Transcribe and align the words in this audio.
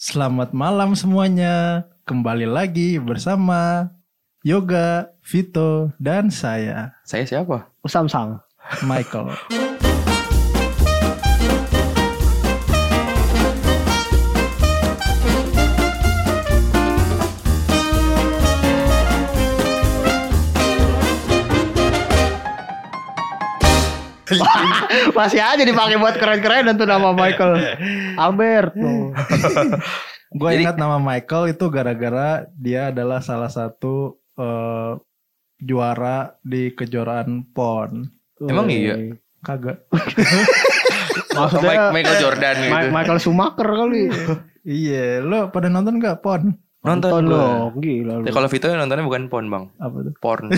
Selamat 0.00 0.56
malam 0.56 0.96
semuanya. 0.96 1.84
Kembali 2.08 2.48
lagi 2.48 2.96
bersama 2.96 3.92
Yoga, 4.40 5.12
Vito, 5.20 5.92
dan 6.00 6.32
saya, 6.32 6.96
Saya 7.04 7.28
siapa? 7.28 7.68
Usam 7.84 8.08
Sang. 8.08 8.40
Michael. 8.80 9.36
Masih 25.18 25.40
aja 25.42 25.62
dipakai 25.62 25.96
buat 25.98 26.16
keren-keren 26.16 26.72
tuh 26.76 26.86
nama 26.88 27.14
Michael. 27.20 27.52
Albert. 28.16 28.72
tuh. 28.76 29.10
Gue 30.40 30.50
ingat 30.62 30.78
nama 30.78 31.02
Michael 31.02 31.58
itu 31.58 31.66
gara-gara 31.68 32.46
dia 32.54 32.94
adalah 32.94 33.18
salah 33.18 33.50
satu 33.50 34.14
eh, 34.38 34.92
juara 35.58 36.38
di 36.40 36.70
kejuaraan 36.70 37.50
PON. 37.50 38.06
Emang 38.46 38.70
iya? 38.70 38.94
Kagak. 39.42 39.90
Maksudnya 41.34 41.90
Michael 41.90 42.18
Jordan 42.22 42.56
gitu. 42.62 42.88
Michael 42.94 43.18
Schumacher 43.18 43.68
kali. 43.68 44.02
Iya, 44.62 45.24
lo 45.24 45.48
pada 45.50 45.66
nonton 45.72 45.98
gak 45.98 46.22
PON? 46.22 46.54
Nonton 46.80 47.12
Nonton 47.12 47.24
gua. 47.28 47.36
lo, 47.36 47.44
gila 47.76 48.14
lu. 48.20 48.24
Ya, 48.24 48.32
kalau 48.32 48.48
Vito 48.48 48.64
nontonnya 48.66 49.04
bukan 49.04 49.28
pon 49.28 49.44
bang, 49.46 49.64
Apa 49.76 49.96
tuh? 50.00 50.12
porn. 50.16 50.48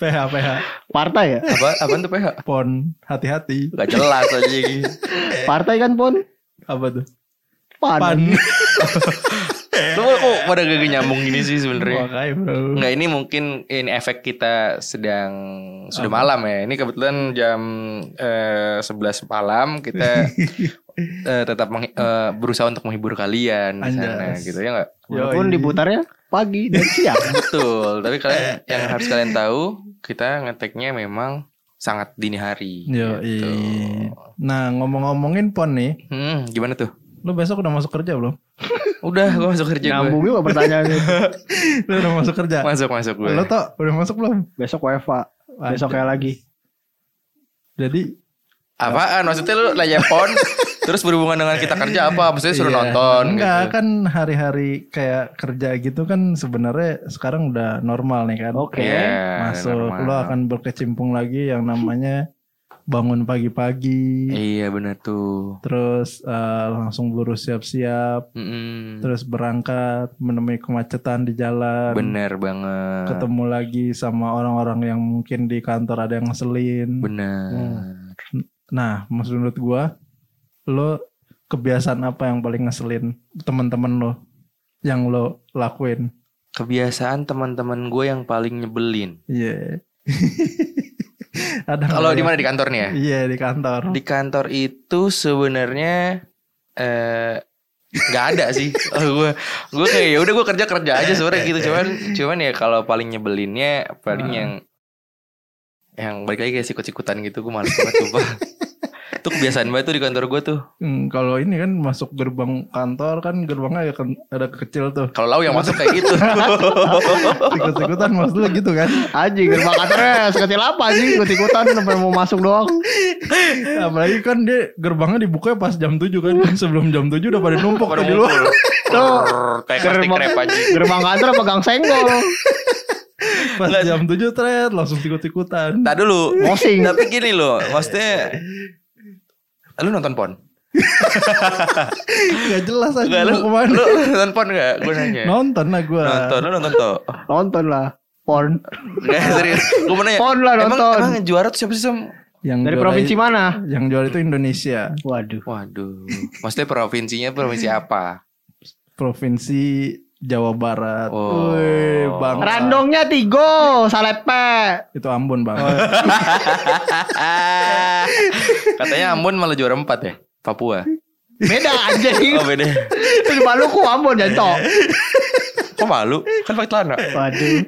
PH, 0.00 0.16
PH. 0.30 0.48
Partai 0.88 1.26
ya? 1.36 1.40
Apa? 1.42 1.68
Apaan 1.80 2.00
tuh 2.00 2.08
PH? 2.08 2.26
PON, 2.42 2.68
hati-hati. 3.04 3.68
Gak 3.70 3.88
jelas 3.90 4.26
aja. 4.26 4.58
Partai 5.50 5.76
kan 5.76 5.92
pun 5.94 6.24
Apa 6.64 6.86
tuh? 6.90 7.04
pan. 7.76 8.00
Pan. 8.00 8.18
Lu 9.94 10.06
kok 10.06 10.38
pada 10.46 10.62
gak 10.62 10.78
nyambung 10.80 11.18
gini 11.20 11.42
sih 11.42 11.58
sebenarnya? 11.60 12.06
Makanya 12.08 12.32
bro. 12.38 12.54
Enggak 12.78 12.92
ini 12.94 13.04
mungkin 13.04 13.44
ini 13.68 13.90
efek 13.92 14.22
kita 14.22 14.78
sedang 14.80 15.30
sudah 15.90 16.08
malam 16.08 16.40
ya. 16.46 16.64
Ini 16.64 16.74
kebetulan 16.74 17.16
jam 17.36 17.60
eh, 18.16 18.78
11 18.80 19.28
malam 19.28 19.82
kita 19.84 20.30
eh, 21.00 21.44
tetap 21.44 21.68
eh, 21.72 22.30
berusaha 22.34 22.66
untuk 22.66 22.84
menghibur 22.84 23.14
kalian 23.14 23.80
di 23.80 23.90
sana 23.92 24.34
gitu 24.36 24.58
ya 24.58 24.70
enggak? 24.74 24.88
Walaupun 25.06 25.50
diputarnya 25.50 26.00
pagi 26.28 26.66
dan 26.66 26.82
siang. 26.82 27.18
Betul. 27.38 28.02
Tapi 28.02 28.16
kalian 28.18 28.44
yang 28.66 28.82
harus 28.90 29.06
kalian 29.06 29.30
tahu 29.30 29.60
kita 30.02 30.42
ngeteknya 30.44 30.90
memang 30.90 31.46
sangat 31.78 32.16
dini 32.16 32.40
hari. 32.40 32.88
Yo, 32.88 33.20
gitu. 33.20 33.50
Nah, 34.40 34.72
ngomong-ngomongin 34.72 35.52
PON 35.52 35.70
nih, 35.76 35.92
Hmm, 36.08 36.48
gimana 36.48 36.74
tuh? 36.74 36.90
lu 37.24 37.32
besok 37.32 37.64
udah 37.64 37.72
masuk 37.72 37.88
kerja 37.88 38.20
belum? 38.20 38.36
Udah, 39.00 39.32
gue 39.32 39.48
masuk 39.48 39.68
kerja 39.72 39.88
gue. 39.88 39.96
Nyambung 39.96 40.24
juga 40.28 40.40
pertanyaannya. 40.44 40.96
Lu 41.88 41.94
udah 42.04 42.12
masuk 42.20 42.34
kerja? 42.36 42.60
Masuk 42.60 42.88
masuk 42.92 43.14
gue. 43.16 43.32
Lu 43.32 43.44
tau 43.48 43.72
udah 43.80 43.94
masuk 43.96 44.14
belum? 44.20 44.36
Besok 44.60 44.84
WFA. 44.84 45.28
Besoknya 45.72 46.04
lagi. 46.04 46.44
Jadi 47.80 48.16
Apaan? 48.74 49.22
Maksudnya 49.24 49.54
lu 49.54 49.70
nanya 49.78 50.02
pon 50.04 50.26
terus 50.84 51.00
berhubungan 51.00 51.36
dengan 51.36 51.56
kita 51.56 51.74
kerja 51.74 52.00
apa? 52.08 52.24
Maksudnya 52.30 52.54
suruh 52.54 52.70
iya, 52.70 52.78
nonton 52.78 53.24
Enggak, 53.34 53.60
gitu. 53.60 53.72
kan 53.72 53.86
hari-hari 54.06 54.70
kayak 54.88 55.24
kerja 55.34 55.68
gitu 55.76 56.02
kan 56.04 56.20
sebenarnya 56.34 57.08
sekarang 57.08 57.50
udah 57.50 57.80
normal 57.80 58.28
nih 58.28 58.38
kan. 58.40 58.54
Oke. 58.54 58.80
Iya, 58.80 59.50
Masuk 59.50 59.72
normal. 59.90 60.04
lu 60.04 60.12
akan 60.14 60.40
berkecimpung 60.46 61.10
lagi 61.10 61.48
yang 61.48 61.64
namanya 61.64 62.28
bangun 62.84 63.24
pagi-pagi, 63.24 64.28
Iya 64.28 64.68
benar 64.68 65.00
tuh. 65.00 65.56
terus 65.64 66.20
eh, 66.20 66.66
langsung 66.68 67.16
buru 67.16 67.32
siap-siap, 67.32 68.36
Mm-mm. 68.36 69.00
terus 69.00 69.24
berangkat 69.24 70.12
menemui 70.20 70.60
kemacetan 70.60 71.24
di 71.24 71.32
jalan. 71.32 71.96
Bener 71.96 72.36
banget. 72.36 73.08
ketemu 73.08 73.42
lagi 73.48 73.86
sama 73.96 74.36
orang-orang 74.36 74.84
yang 74.84 75.00
mungkin 75.00 75.48
di 75.48 75.64
kantor 75.64 76.04
ada 76.04 76.20
yang 76.20 76.28
ngeselin. 76.28 77.00
Bener. 77.00 77.48
Nah, 78.68 79.08
maksud 79.08 79.32
menurut 79.32 79.56
gua, 79.56 79.82
lo 80.64 81.00
kebiasaan 81.44 82.00
apa 82.02 82.32
yang 82.32 82.40
paling 82.40 82.64
ngeselin 82.64 83.14
teman-teman 83.44 83.92
lo 84.00 84.12
yang 84.80 85.08
lo 85.08 85.44
lakuin? 85.52 86.12
Kebiasaan 86.54 87.26
teman-teman 87.26 87.90
gue 87.90 88.04
yang 88.06 88.22
paling 88.22 88.62
nyebelin. 88.62 89.18
Iya. 89.26 89.82
ada 91.66 91.84
Kalau 91.88 92.14
di 92.14 92.22
ya? 92.22 92.26
mana 92.26 92.36
di 92.38 92.46
kantor 92.46 92.66
nih 92.70 92.80
ya? 92.80 92.88
Iya 92.94 93.20
di 93.26 93.36
kantor. 93.36 93.80
Di 93.90 94.02
kantor 94.04 94.46
itu 94.50 95.00
sebenarnya 95.10 96.22
eh 96.74 97.36
nggak 97.94 98.24
ada 98.34 98.46
sih. 98.54 98.70
gue 99.18 99.30
gue 99.70 99.86
kayak 99.90 100.08
ya 100.14 100.18
udah 100.22 100.32
gue 100.32 100.46
kerja 100.54 100.64
kerja 100.66 100.92
aja 101.02 101.12
sebenarnya 101.12 101.42
gitu. 101.42 101.60
Cuman 101.70 101.86
cuman 102.14 102.38
ya 102.38 102.52
kalau 102.54 102.80
paling 102.86 103.08
nyebelinnya 103.10 103.98
paling 104.00 104.28
Ah. 104.30 104.36
yang 104.38 104.50
yang 105.94 106.14
balik 106.26 106.42
lagi 106.42 106.52
kayak 106.58 106.66
sikut-sikutan 106.66 107.22
gitu 107.22 107.42
gue 107.42 107.52
males 107.54 107.70
banget 107.70 107.94
sumpah. 107.98 108.26
Itu 109.24 109.32
kebiasaan 109.32 109.72
banget 109.72 109.84
tuh 109.88 109.94
di 109.96 110.02
kantor 110.04 110.24
gue 110.28 110.40
tuh. 110.44 110.58
Hmm, 110.76 111.08
kalau 111.08 111.40
ini 111.40 111.56
kan 111.56 111.72
masuk 111.72 112.12
gerbang 112.12 112.68
kantor 112.68 113.24
kan 113.24 113.48
gerbangnya 113.48 113.88
ada, 113.88 113.92
ke- 113.96 114.20
ada 114.28 114.46
kecil 114.52 114.92
tuh. 114.92 115.08
Kalau 115.16 115.32
lau 115.32 115.40
yang 115.40 115.56
masuk 115.56 115.72
kayak 115.72 115.96
gitu. 115.96 116.12
Ikut-ikutan 117.56 118.12
maksud 118.12 118.36
lo 118.36 118.48
gitu 118.52 118.76
kan? 118.76 118.84
Aji 119.16 119.48
gerbang 119.48 119.72
kantornya 119.74 120.28
sekecil 120.28 120.60
apa 120.60 120.92
sih 120.92 121.16
ikut-ikutan 121.16 121.64
sampai 121.72 121.96
mau 121.96 122.12
masuk 122.12 122.44
doang. 122.44 122.68
Apalagi 123.80 124.20
kan 124.20 124.44
dia 124.44 124.76
gerbangnya 124.76 125.24
dibuka 125.24 125.56
pas 125.56 125.72
jam 125.72 125.96
7 125.96 126.12
kan. 126.20 126.34
Sebelum 126.52 126.92
jam 126.92 127.08
7 127.08 127.24
udah 127.24 127.40
pada 127.40 127.56
numpuk 127.56 127.88
Pada 127.88 128.04
di 128.04 128.12
luar. 128.12 128.28
Tuh. 128.92 129.24
kayak 129.64 130.04
Gerbang-. 130.04 130.52
Gerbang 130.68 131.00
kantor 131.00 131.28
pegang 131.32 131.62
senggol. 131.64 132.06
Pas 133.56 133.72
jam 133.80 134.04
7 134.04 134.20
tret 134.36 134.68
langsung 134.68 135.00
ikut-ikutan. 135.00 135.80
Tak 135.80 135.94
dulu. 135.96 136.36
Mosing. 136.44 136.84
Tapi 136.84 137.08
gini 137.08 137.32
loh, 137.32 137.56
maksudnya 137.72 138.36
lu 139.82 139.90
nonton 139.90 140.14
pon? 140.14 140.30
Gak 142.50 142.62
jelas 142.66 142.94
aja 142.98 143.06
Enggak, 143.06 143.22
lu, 143.30 143.34
ke 143.46 143.48
mana. 143.50 143.70
lu 143.74 143.82
nonton 144.10 144.30
pon 144.34 144.46
gak? 144.50 144.74
Gue 144.82 144.92
nanya. 144.94 145.22
Nonton 145.26 145.66
lah 145.70 145.82
gue. 145.82 146.02
Nonton, 146.02 146.38
lu 146.42 146.50
nonton 146.50 146.72
tuh. 146.74 146.96
Nonton 147.30 147.64
lah. 147.70 147.86
Porn. 148.24 148.52
Gak 149.06 149.22
serius. 149.38 149.64
Gue 149.86 149.94
mau 149.94 150.04
nanya. 150.04 150.18
Pon 150.18 150.38
lah 150.42 150.52
emang, 150.58 150.70
nonton. 150.74 150.98
emang 150.98 151.12
yang 151.22 151.26
juara 151.26 151.48
tuh 151.50 151.58
siapa 151.62 151.72
sih 151.74 151.82
Sam? 151.82 151.98
Yang 152.44 152.58
Dari 152.68 152.76
provinsi 152.76 153.14
mana? 153.16 153.44
Yang 153.64 153.84
juara 153.88 154.06
itu 154.12 154.18
Indonesia. 154.20 154.80
Waduh. 155.00 155.42
Waduh. 155.48 156.04
Maksudnya 156.44 156.66
provinsinya 156.68 157.30
provinsi 157.32 157.66
apa? 157.72 158.20
Provinsi 158.94 159.96
Jawa 160.24 160.56
Barat. 160.56 161.12
Oh. 161.12 161.52
Wih, 161.52 162.08
bang. 162.16 162.36
Randongnya 162.40 163.04
Tigo, 163.04 163.84
Salepe. 163.92 164.88
Itu 164.96 165.12
Ambon 165.12 165.44
bang. 165.44 165.60
Oh. 165.60 165.68
Katanya 168.80 169.12
Ambon 169.12 169.36
malah 169.36 169.52
juara 169.52 169.76
4 169.76 169.84
ya? 170.00 170.14
Papua. 170.40 170.88
Beda 171.36 171.70
anjing. 171.92 172.36
Oh 172.40 172.44
beda. 172.46 172.64
Itu 172.64 173.32
Maluku 173.44 173.80
Ambon 173.84 174.16
jantok. 174.16 174.56
Kok 175.74 175.90
malu? 175.90 176.22
Kan 176.46 176.54
pakai 176.54 176.70
celana. 176.70 176.94
Waduh. 176.94 177.66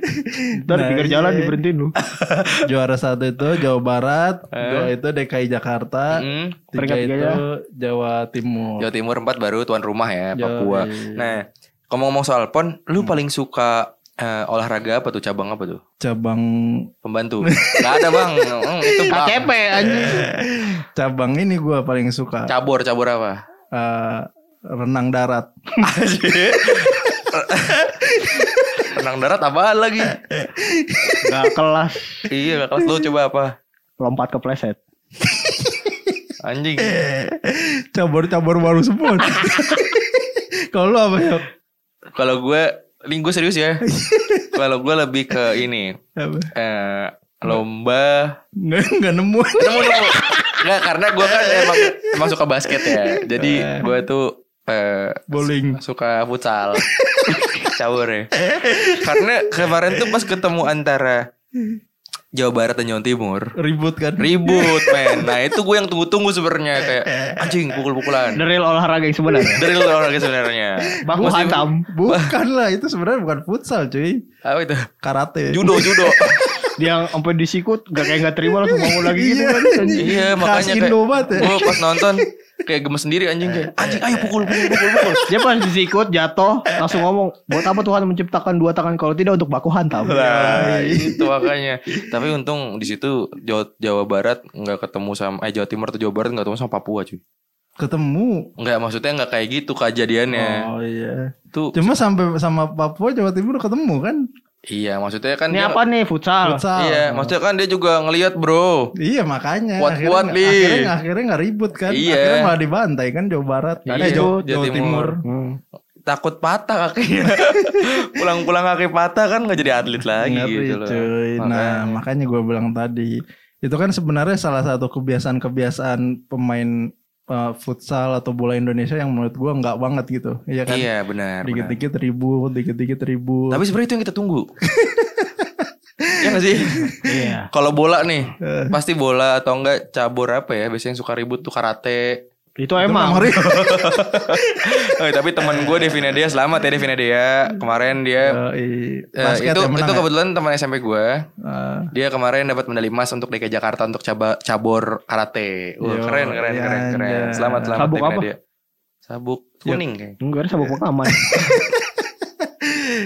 Ntar 0.63 0.77
Nah, 0.79 0.87
pinggir 0.89 1.11
jalan 1.11 1.35
iya. 1.35 1.39
diberhentiin 1.43 1.75
lu. 1.75 1.89
juara 2.71 2.95
satu 2.95 3.27
itu 3.27 3.59
Jawa 3.59 3.83
Barat. 3.83 4.47
Eh. 4.55 4.63
Dua 4.71 4.83
itu 4.95 5.09
DKI 5.11 5.47
Jakarta. 5.51 6.23
Hmm. 6.23 6.55
Tiga 6.71 6.95
itu 6.95 7.11
tiganya. 7.11 7.35
Jawa 7.75 8.31
Timur. 8.31 8.79
Jawa 8.79 8.93
Timur 8.95 9.17
4 9.19 9.43
baru 9.43 9.67
tuan 9.67 9.83
rumah 9.83 10.07
ya, 10.09 10.39
Papua. 10.39 10.87
Yoi. 10.87 11.19
Nah, 11.19 11.51
ngomong-ngomong 11.91 12.25
soal 12.27 12.51
pon, 12.51 12.83
lu 12.91 13.07
paling 13.07 13.31
suka 13.31 13.95
eh, 14.17 14.45
olahraga 14.49 15.01
apa 15.05 15.09
tuh? 15.13 15.23
Cabang 15.23 15.53
apa 15.53 15.65
tuh? 15.69 15.81
Cabang 16.01 16.41
Pembantu. 16.99 17.47
Gak 17.83 17.93
ada 18.03 18.09
bang. 18.11 18.31
Hmm, 18.41 18.81
itu 18.83 19.03
bang. 19.13 19.27
KCP 19.29 19.51
anjing. 19.71 20.07
cabang 20.97 21.33
ini 21.37 21.57
gue 21.61 21.79
paling 21.85 22.09
suka. 22.11 22.49
Cabur, 22.49 22.83
cabur 22.83 23.07
apa? 23.13 23.47
Eh, 23.71 24.21
renang 24.67 25.15
darat. 25.15 25.53
Renang 28.97 29.21
darat 29.21 29.41
apaan 29.45 29.77
lagi? 29.77 30.01
Gak 31.29 31.53
kelas. 31.53 31.93
iya, 32.33 32.65
gak 32.65 32.69
kelas 32.73 32.85
lu 32.89 32.97
coba 33.11 33.21
apa? 33.29 33.45
Lompat 34.01 34.33
ke 34.33 34.39
pleset. 34.41 34.77
Anjing. 36.43 36.79
Cabur-cabur 37.93 38.57
baru 38.59 38.81
semua. 38.81 39.19
Kalau 40.73 40.89
lu 40.93 40.99
apa 40.99 41.17
ya? 41.21 41.37
Kalau 42.13 42.39
gue, 42.41 42.63
ini 43.05 43.19
gue 43.19 43.33
serius 43.33 43.57
ya. 43.57 43.81
Kalau 44.61 44.79
gue 44.79 44.95
lebih 44.95 45.27
ke 45.27 45.57
ini, 45.57 45.97
Apa? 46.13 46.39
eh, 46.55 47.07
lomba. 47.43 48.41
Nggak, 48.53 48.85
nggak 48.97 49.15
nemu. 49.15 49.41
Nemu 49.41 49.81
nemu. 49.81 50.09
Nggak, 50.65 50.81
karena 50.83 51.07
gue 51.13 51.27
kan 51.27 51.43
emang 51.61 51.79
emang 52.15 52.29
suka 52.29 52.45
basket 52.45 52.83
ya. 52.83 53.05
Jadi 53.23 53.53
gue 53.83 53.99
tuh 54.03 54.25
eh, 54.65 55.13
Bowling. 55.27 55.79
suka 55.79 56.25
futsal. 56.25 56.75
Cabur 57.79 58.09
ya. 58.09 58.25
Karena 59.05 59.45
kemarin 59.53 60.01
tuh 60.01 60.09
pas 60.09 60.25
ketemu 60.25 60.65
antara 60.65 61.37
Jawa 62.29 62.51
Barat 62.53 62.75
dan 62.75 62.87
Jawa 62.87 63.01
Timur 63.01 63.55
Ribut 63.55 63.95
kan? 63.95 64.13
ribut 64.15 64.83
men 64.93 65.23
nah 65.23 65.39
itu 65.39 65.59
gue 65.59 65.75
yang 65.75 65.87
tunggu-tunggu 65.87 66.31
sebenarnya 66.31 66.75
kayak 66.81 67.05
anjing 67.43 67.71
pukul-pukulan 67.71 68.35
The 68.35 68.45
real 68.45 68.63
olahraga 68.63 69.05
yang 69.05 69.15
sebenarnya. 69.15 69.57
dari 69.57 69.75
olahraga 69.75 70.19
sebenarnya 70.19 70.71
Mesti- 71.25 71.39
hantam. 71.45 71.69
Bukan 71.89 72.47
lah, 72.51 72.69
itu 72.69 72.87
sebenarnya 72.87 73.21
bukan 73.21 73.39
futsal 73.43 73.87
cuy. 73.87 74.27
apa 74.41 74.59
itu 74.61 74.75
Karate. 74.99 75.45
judo 75.51 75.75
judo 75.77 76.07
Dia 76.77 77.09
sampai 77.09 77.33
disikut 77.35 77.87
gak 77.87 78.05
kayak 78.05 78.21
gak 78.23 78.37
terima 78.37 78.61
langsung 78.61 78.77
bangun 78.77 79.05
lagi 79.07 79.23
gitu 79.25 79.43
kan. 79.43 79.87
iya 79.89 80.27
makanya 80.35 80.73
kayak 80.77 80.93
ya. 81.33 81.41
gue 81.41 81.59
pas 81.63 81.79
nonton 81.81 82.15
kayak 82.65 82.89
gemes 82.89 83.03
sendiri 83.05 83.29
anjing 83.29 83.53
kayak 83.53 83.77
anjing 83.77 84.01
ayo 84.01 84.17
pukul 84.25 84.43
pukul 84.49 84.67
pukul 84.73 84.89
pukul 84.97 85.15
Dia 85.29 85.39
pas 85.43 85.59
disikut 85.61 86.09
jatuh 86.09 86.65
langsung 86.65 87.05
ngomong, 87.05 87.29
"Buat 87.51 87.67
apa 87.67 87.81
Tuhan 87.85 88.09
menciptakan 88.09 88.55
dua 88.57 88.73
tangan 88.73 88.97
kalau 88.97 89.13
tidak 89.13 89.37
untuk 89.37 89.53
baku 89.53 89.69
hantam?" 89.69 90.09
Nah, 90.09 90.81
itu 90.81 91.21
makanya. 91.27 91.83
Tapi 91.85 92.27
untung 92.33 92.81
di 92.81 92.87
situ 92.89 93.29
Jawa, 93.45 93.69
Jawa 93.77 94.03
Barat 94.09 94.41
nggak 94.55 94.79
ketemu 94.89 95.11
sama 95.13 95.43
eh 95.45 95.53
Jawa 95.53 95.67
Timur 95.69 95.93
atau 95.93 96.01
Jawa 96.01 96.13
Barat 96.15 96.31
nggak 96.33 96.45
ketemu 96.49 96.59
sama 96.59 96.73
Papua 96.73 97.01
cuy. 97.05 97.21
Ketemu. 97.77 98.57
Nggak 98.57 98.79
maksudnya 98.81 99.11
nggak 99.21 99.31
kayak 99.37 99.47
gitu 99.53 99.73
kejadiannya. 99.77 100.51
Oh 100.65 100.81
iya. 100.81 101.37
Tuh 101.53 101.77
Cuma 101.77 101.93
sampai 101.93 102.41
sama 102.41 102.73
Papua 102.73 103.13
Jawa 103.13 103.37
Timur 103.37 103.61
ketemu 103.61 103.95
kan? 104.01 104.17
Iya 104.69 104.97
maksudnya 104.97 105.35
kan 105.35 105.49
Ini 105.49 105.57
dia- 105.57 105.69
apa 105.69 105.83
nih 105.83 106.03
futsal? 106.03 106.47
Futsal. 106.53 106.81
Iya, 106.85 107.05
maksudnya 107.11 107.41
kan 107.41 107.55
dia 107.55 107.67
juga 107.67 107.93
ngelihat 108.01 108.35
bro. 108.35 108.91
Iya 108.95 109.23
makanya 109.23 109.79
Kuat-kuat, 109.79 110.25
akhirnya, 110.29 110.37
Li. 110.37 110.47
akhirnya, 110.47 110.91
akhirnya 110.93 111.23
gak 111.29 111.41
ribut 111.41 111.73
kan 111.73 111.91
Iya. 111.91 112.15
Akhirnya 112.15 112.41
malah 112.43 112.59
dibantai 112.59 113.09
kan 113.11 113.25
Jawa 113.27 113.45
Barat 113.45 113.79
Iya, 113.83 113.95
Eh, 113.95 114.11
Jawa, 114.11 114.35
Jawa 114.39 114.43
Jawa 114.43 114.65
Timur. 114.65 114.77
Timur, 114.77 115.07
Hmm. 115.23 115.51
Takut 116.03 116.35
patah 116.37 116.77
kakinya. 116.87 117.27
Pulang-pulang 118.15 118.65
kaki 118.65 118.87
patah 118.89 119.27
kan 119.27 119.41
nggak 119.43 119.59
jadi 119.59 119.73
atlet 119.77 120.03
lagi 120.03 120.35
Ngeri, 120.37 120.55
gitu 120.63 120.75
loh. 120.77 120.87
cuy. 120.87 121.31
Nah 121.37 121.43
Makanya. 121.43 121.75
makanya 121.93 122.25
gue 122.25 122.41
bilang 122.43 122.69
tadi 122.71 123.11
Itu 123.57 123.75
kan 123.75 123.89
sebenarnya 123.89 124.37
salah 124.37 124.63
satu 124.63 124.87
kebiasaan-kebiasaan 124.89 126.01
pemain 126.27 126.93
uh, 127.27 127.53
futsal 127.55 128.15
atau 128.15 128.31
bola 128.31 128.55
Indonesia 128.55 128.95
Yang 128.95 129.11
menurut 129.11 129.35
gue 129.35 129.53
nggak 129.63 129.77
banget 129.77 130.05
gitu 130.11 130.33
Iya 130.47 130.63
kan 130.65 130.77
Iya 130.77 130.97
benar. 131.03 131.41
Dikit-dikit 131.45 131.93
ribut, 131.99 132.51
dikit-dikit 132.51 133.01
ribut 133.03 133.51
Tapi 133.51 133.63
sebenarnya 133.67 133.87
itu 133.87 133.95
yang 133.95 134.05
kita 134.07 134.17
tunggu. 134.17 134.41
Iya 135.97 136.29
gak 136.29 136.45
sih? 136.45 136.57
Iya. 137.07 137.39
Kalau 137.49 137.73
bola 137.73 138.05
nih, 138.05 138.29
Eh. 138.37 138.67
pasti 138.69 138.93
bola 138.93 139.41
atau 139.41 139.57
enggak 139.57 139.95
cabur 139.95 140.29
apa 140.29 140.53
ya? 140.53 140.69
Biasanya 140.69 140.93
yang 140.93 141.01
suka 141.01 141.17
ribut 141.17 141.41
tuh 141.41 141.49
karate. 141.49 142.29
Itu 142.57 142.73
emang. 142.81 143.13
Emang 143.17 143.21
ribut. 143.21 143.45
Oh, 144.97 145.13
tapi 145.13 145.29
teman 145.29 145.69
gue 145.69 145.77
Devina 145.77 146.09
Dea 146.09 146.25
selamat 146.25 146.57
ya 146.65 146.71
Devina 146.73 146.97
Dea. 146.97 147.53
Kemarin 147.61 148.01
dia 148.01 148.33
eh, 148.57 149.05
Basket 149.13 149.53
itu 149.53 149.61
menang 149.69 149.85
itu 149.85 149.93
ya? 149.93 149.97
kebetulan 150.01 150.29
teman 150.33 150.51
SMP 150.57 150.81
gue. 150.81 151.07
Ah. 151.45 151.85
Dia 151.93 152.09
kemarin 152.09 152.49
dapat 152.49 152.65
medali 152.73 152.89
emas 152.89 153.13
untuk 153.13 153.29
DKI 153.29 153.53
Jakarta 153.53 153.85
untuk 153.85 154.01
caba, 154.01 154.41
cabur 154.41 155.05
karate. 155.05 155.77
Wah, 155.77 156.01
Yo, 156.01 156.09
keren 156.09 156.33
keren 156.33 156.53
iya, 156.57 156.63
keren 156.65 156.81
keren. 156.97 157.05
anjay. 157.05 157.37
Selamat 157.37 157.61
selamat 157.69 157.85
Sabuk 157.85 157.99
Devina 158.01 158.09
apa? 158.17 158.23
Dea. 158.25 158.37
Sabuk 159.05 159.41
kuning 159.61 159.93
kayak. 160.01 160.15
Enggak 160.17 160.41
ada 160.41 160.49
sabuk 160.57 160.69
pengaman. 160.73 161.07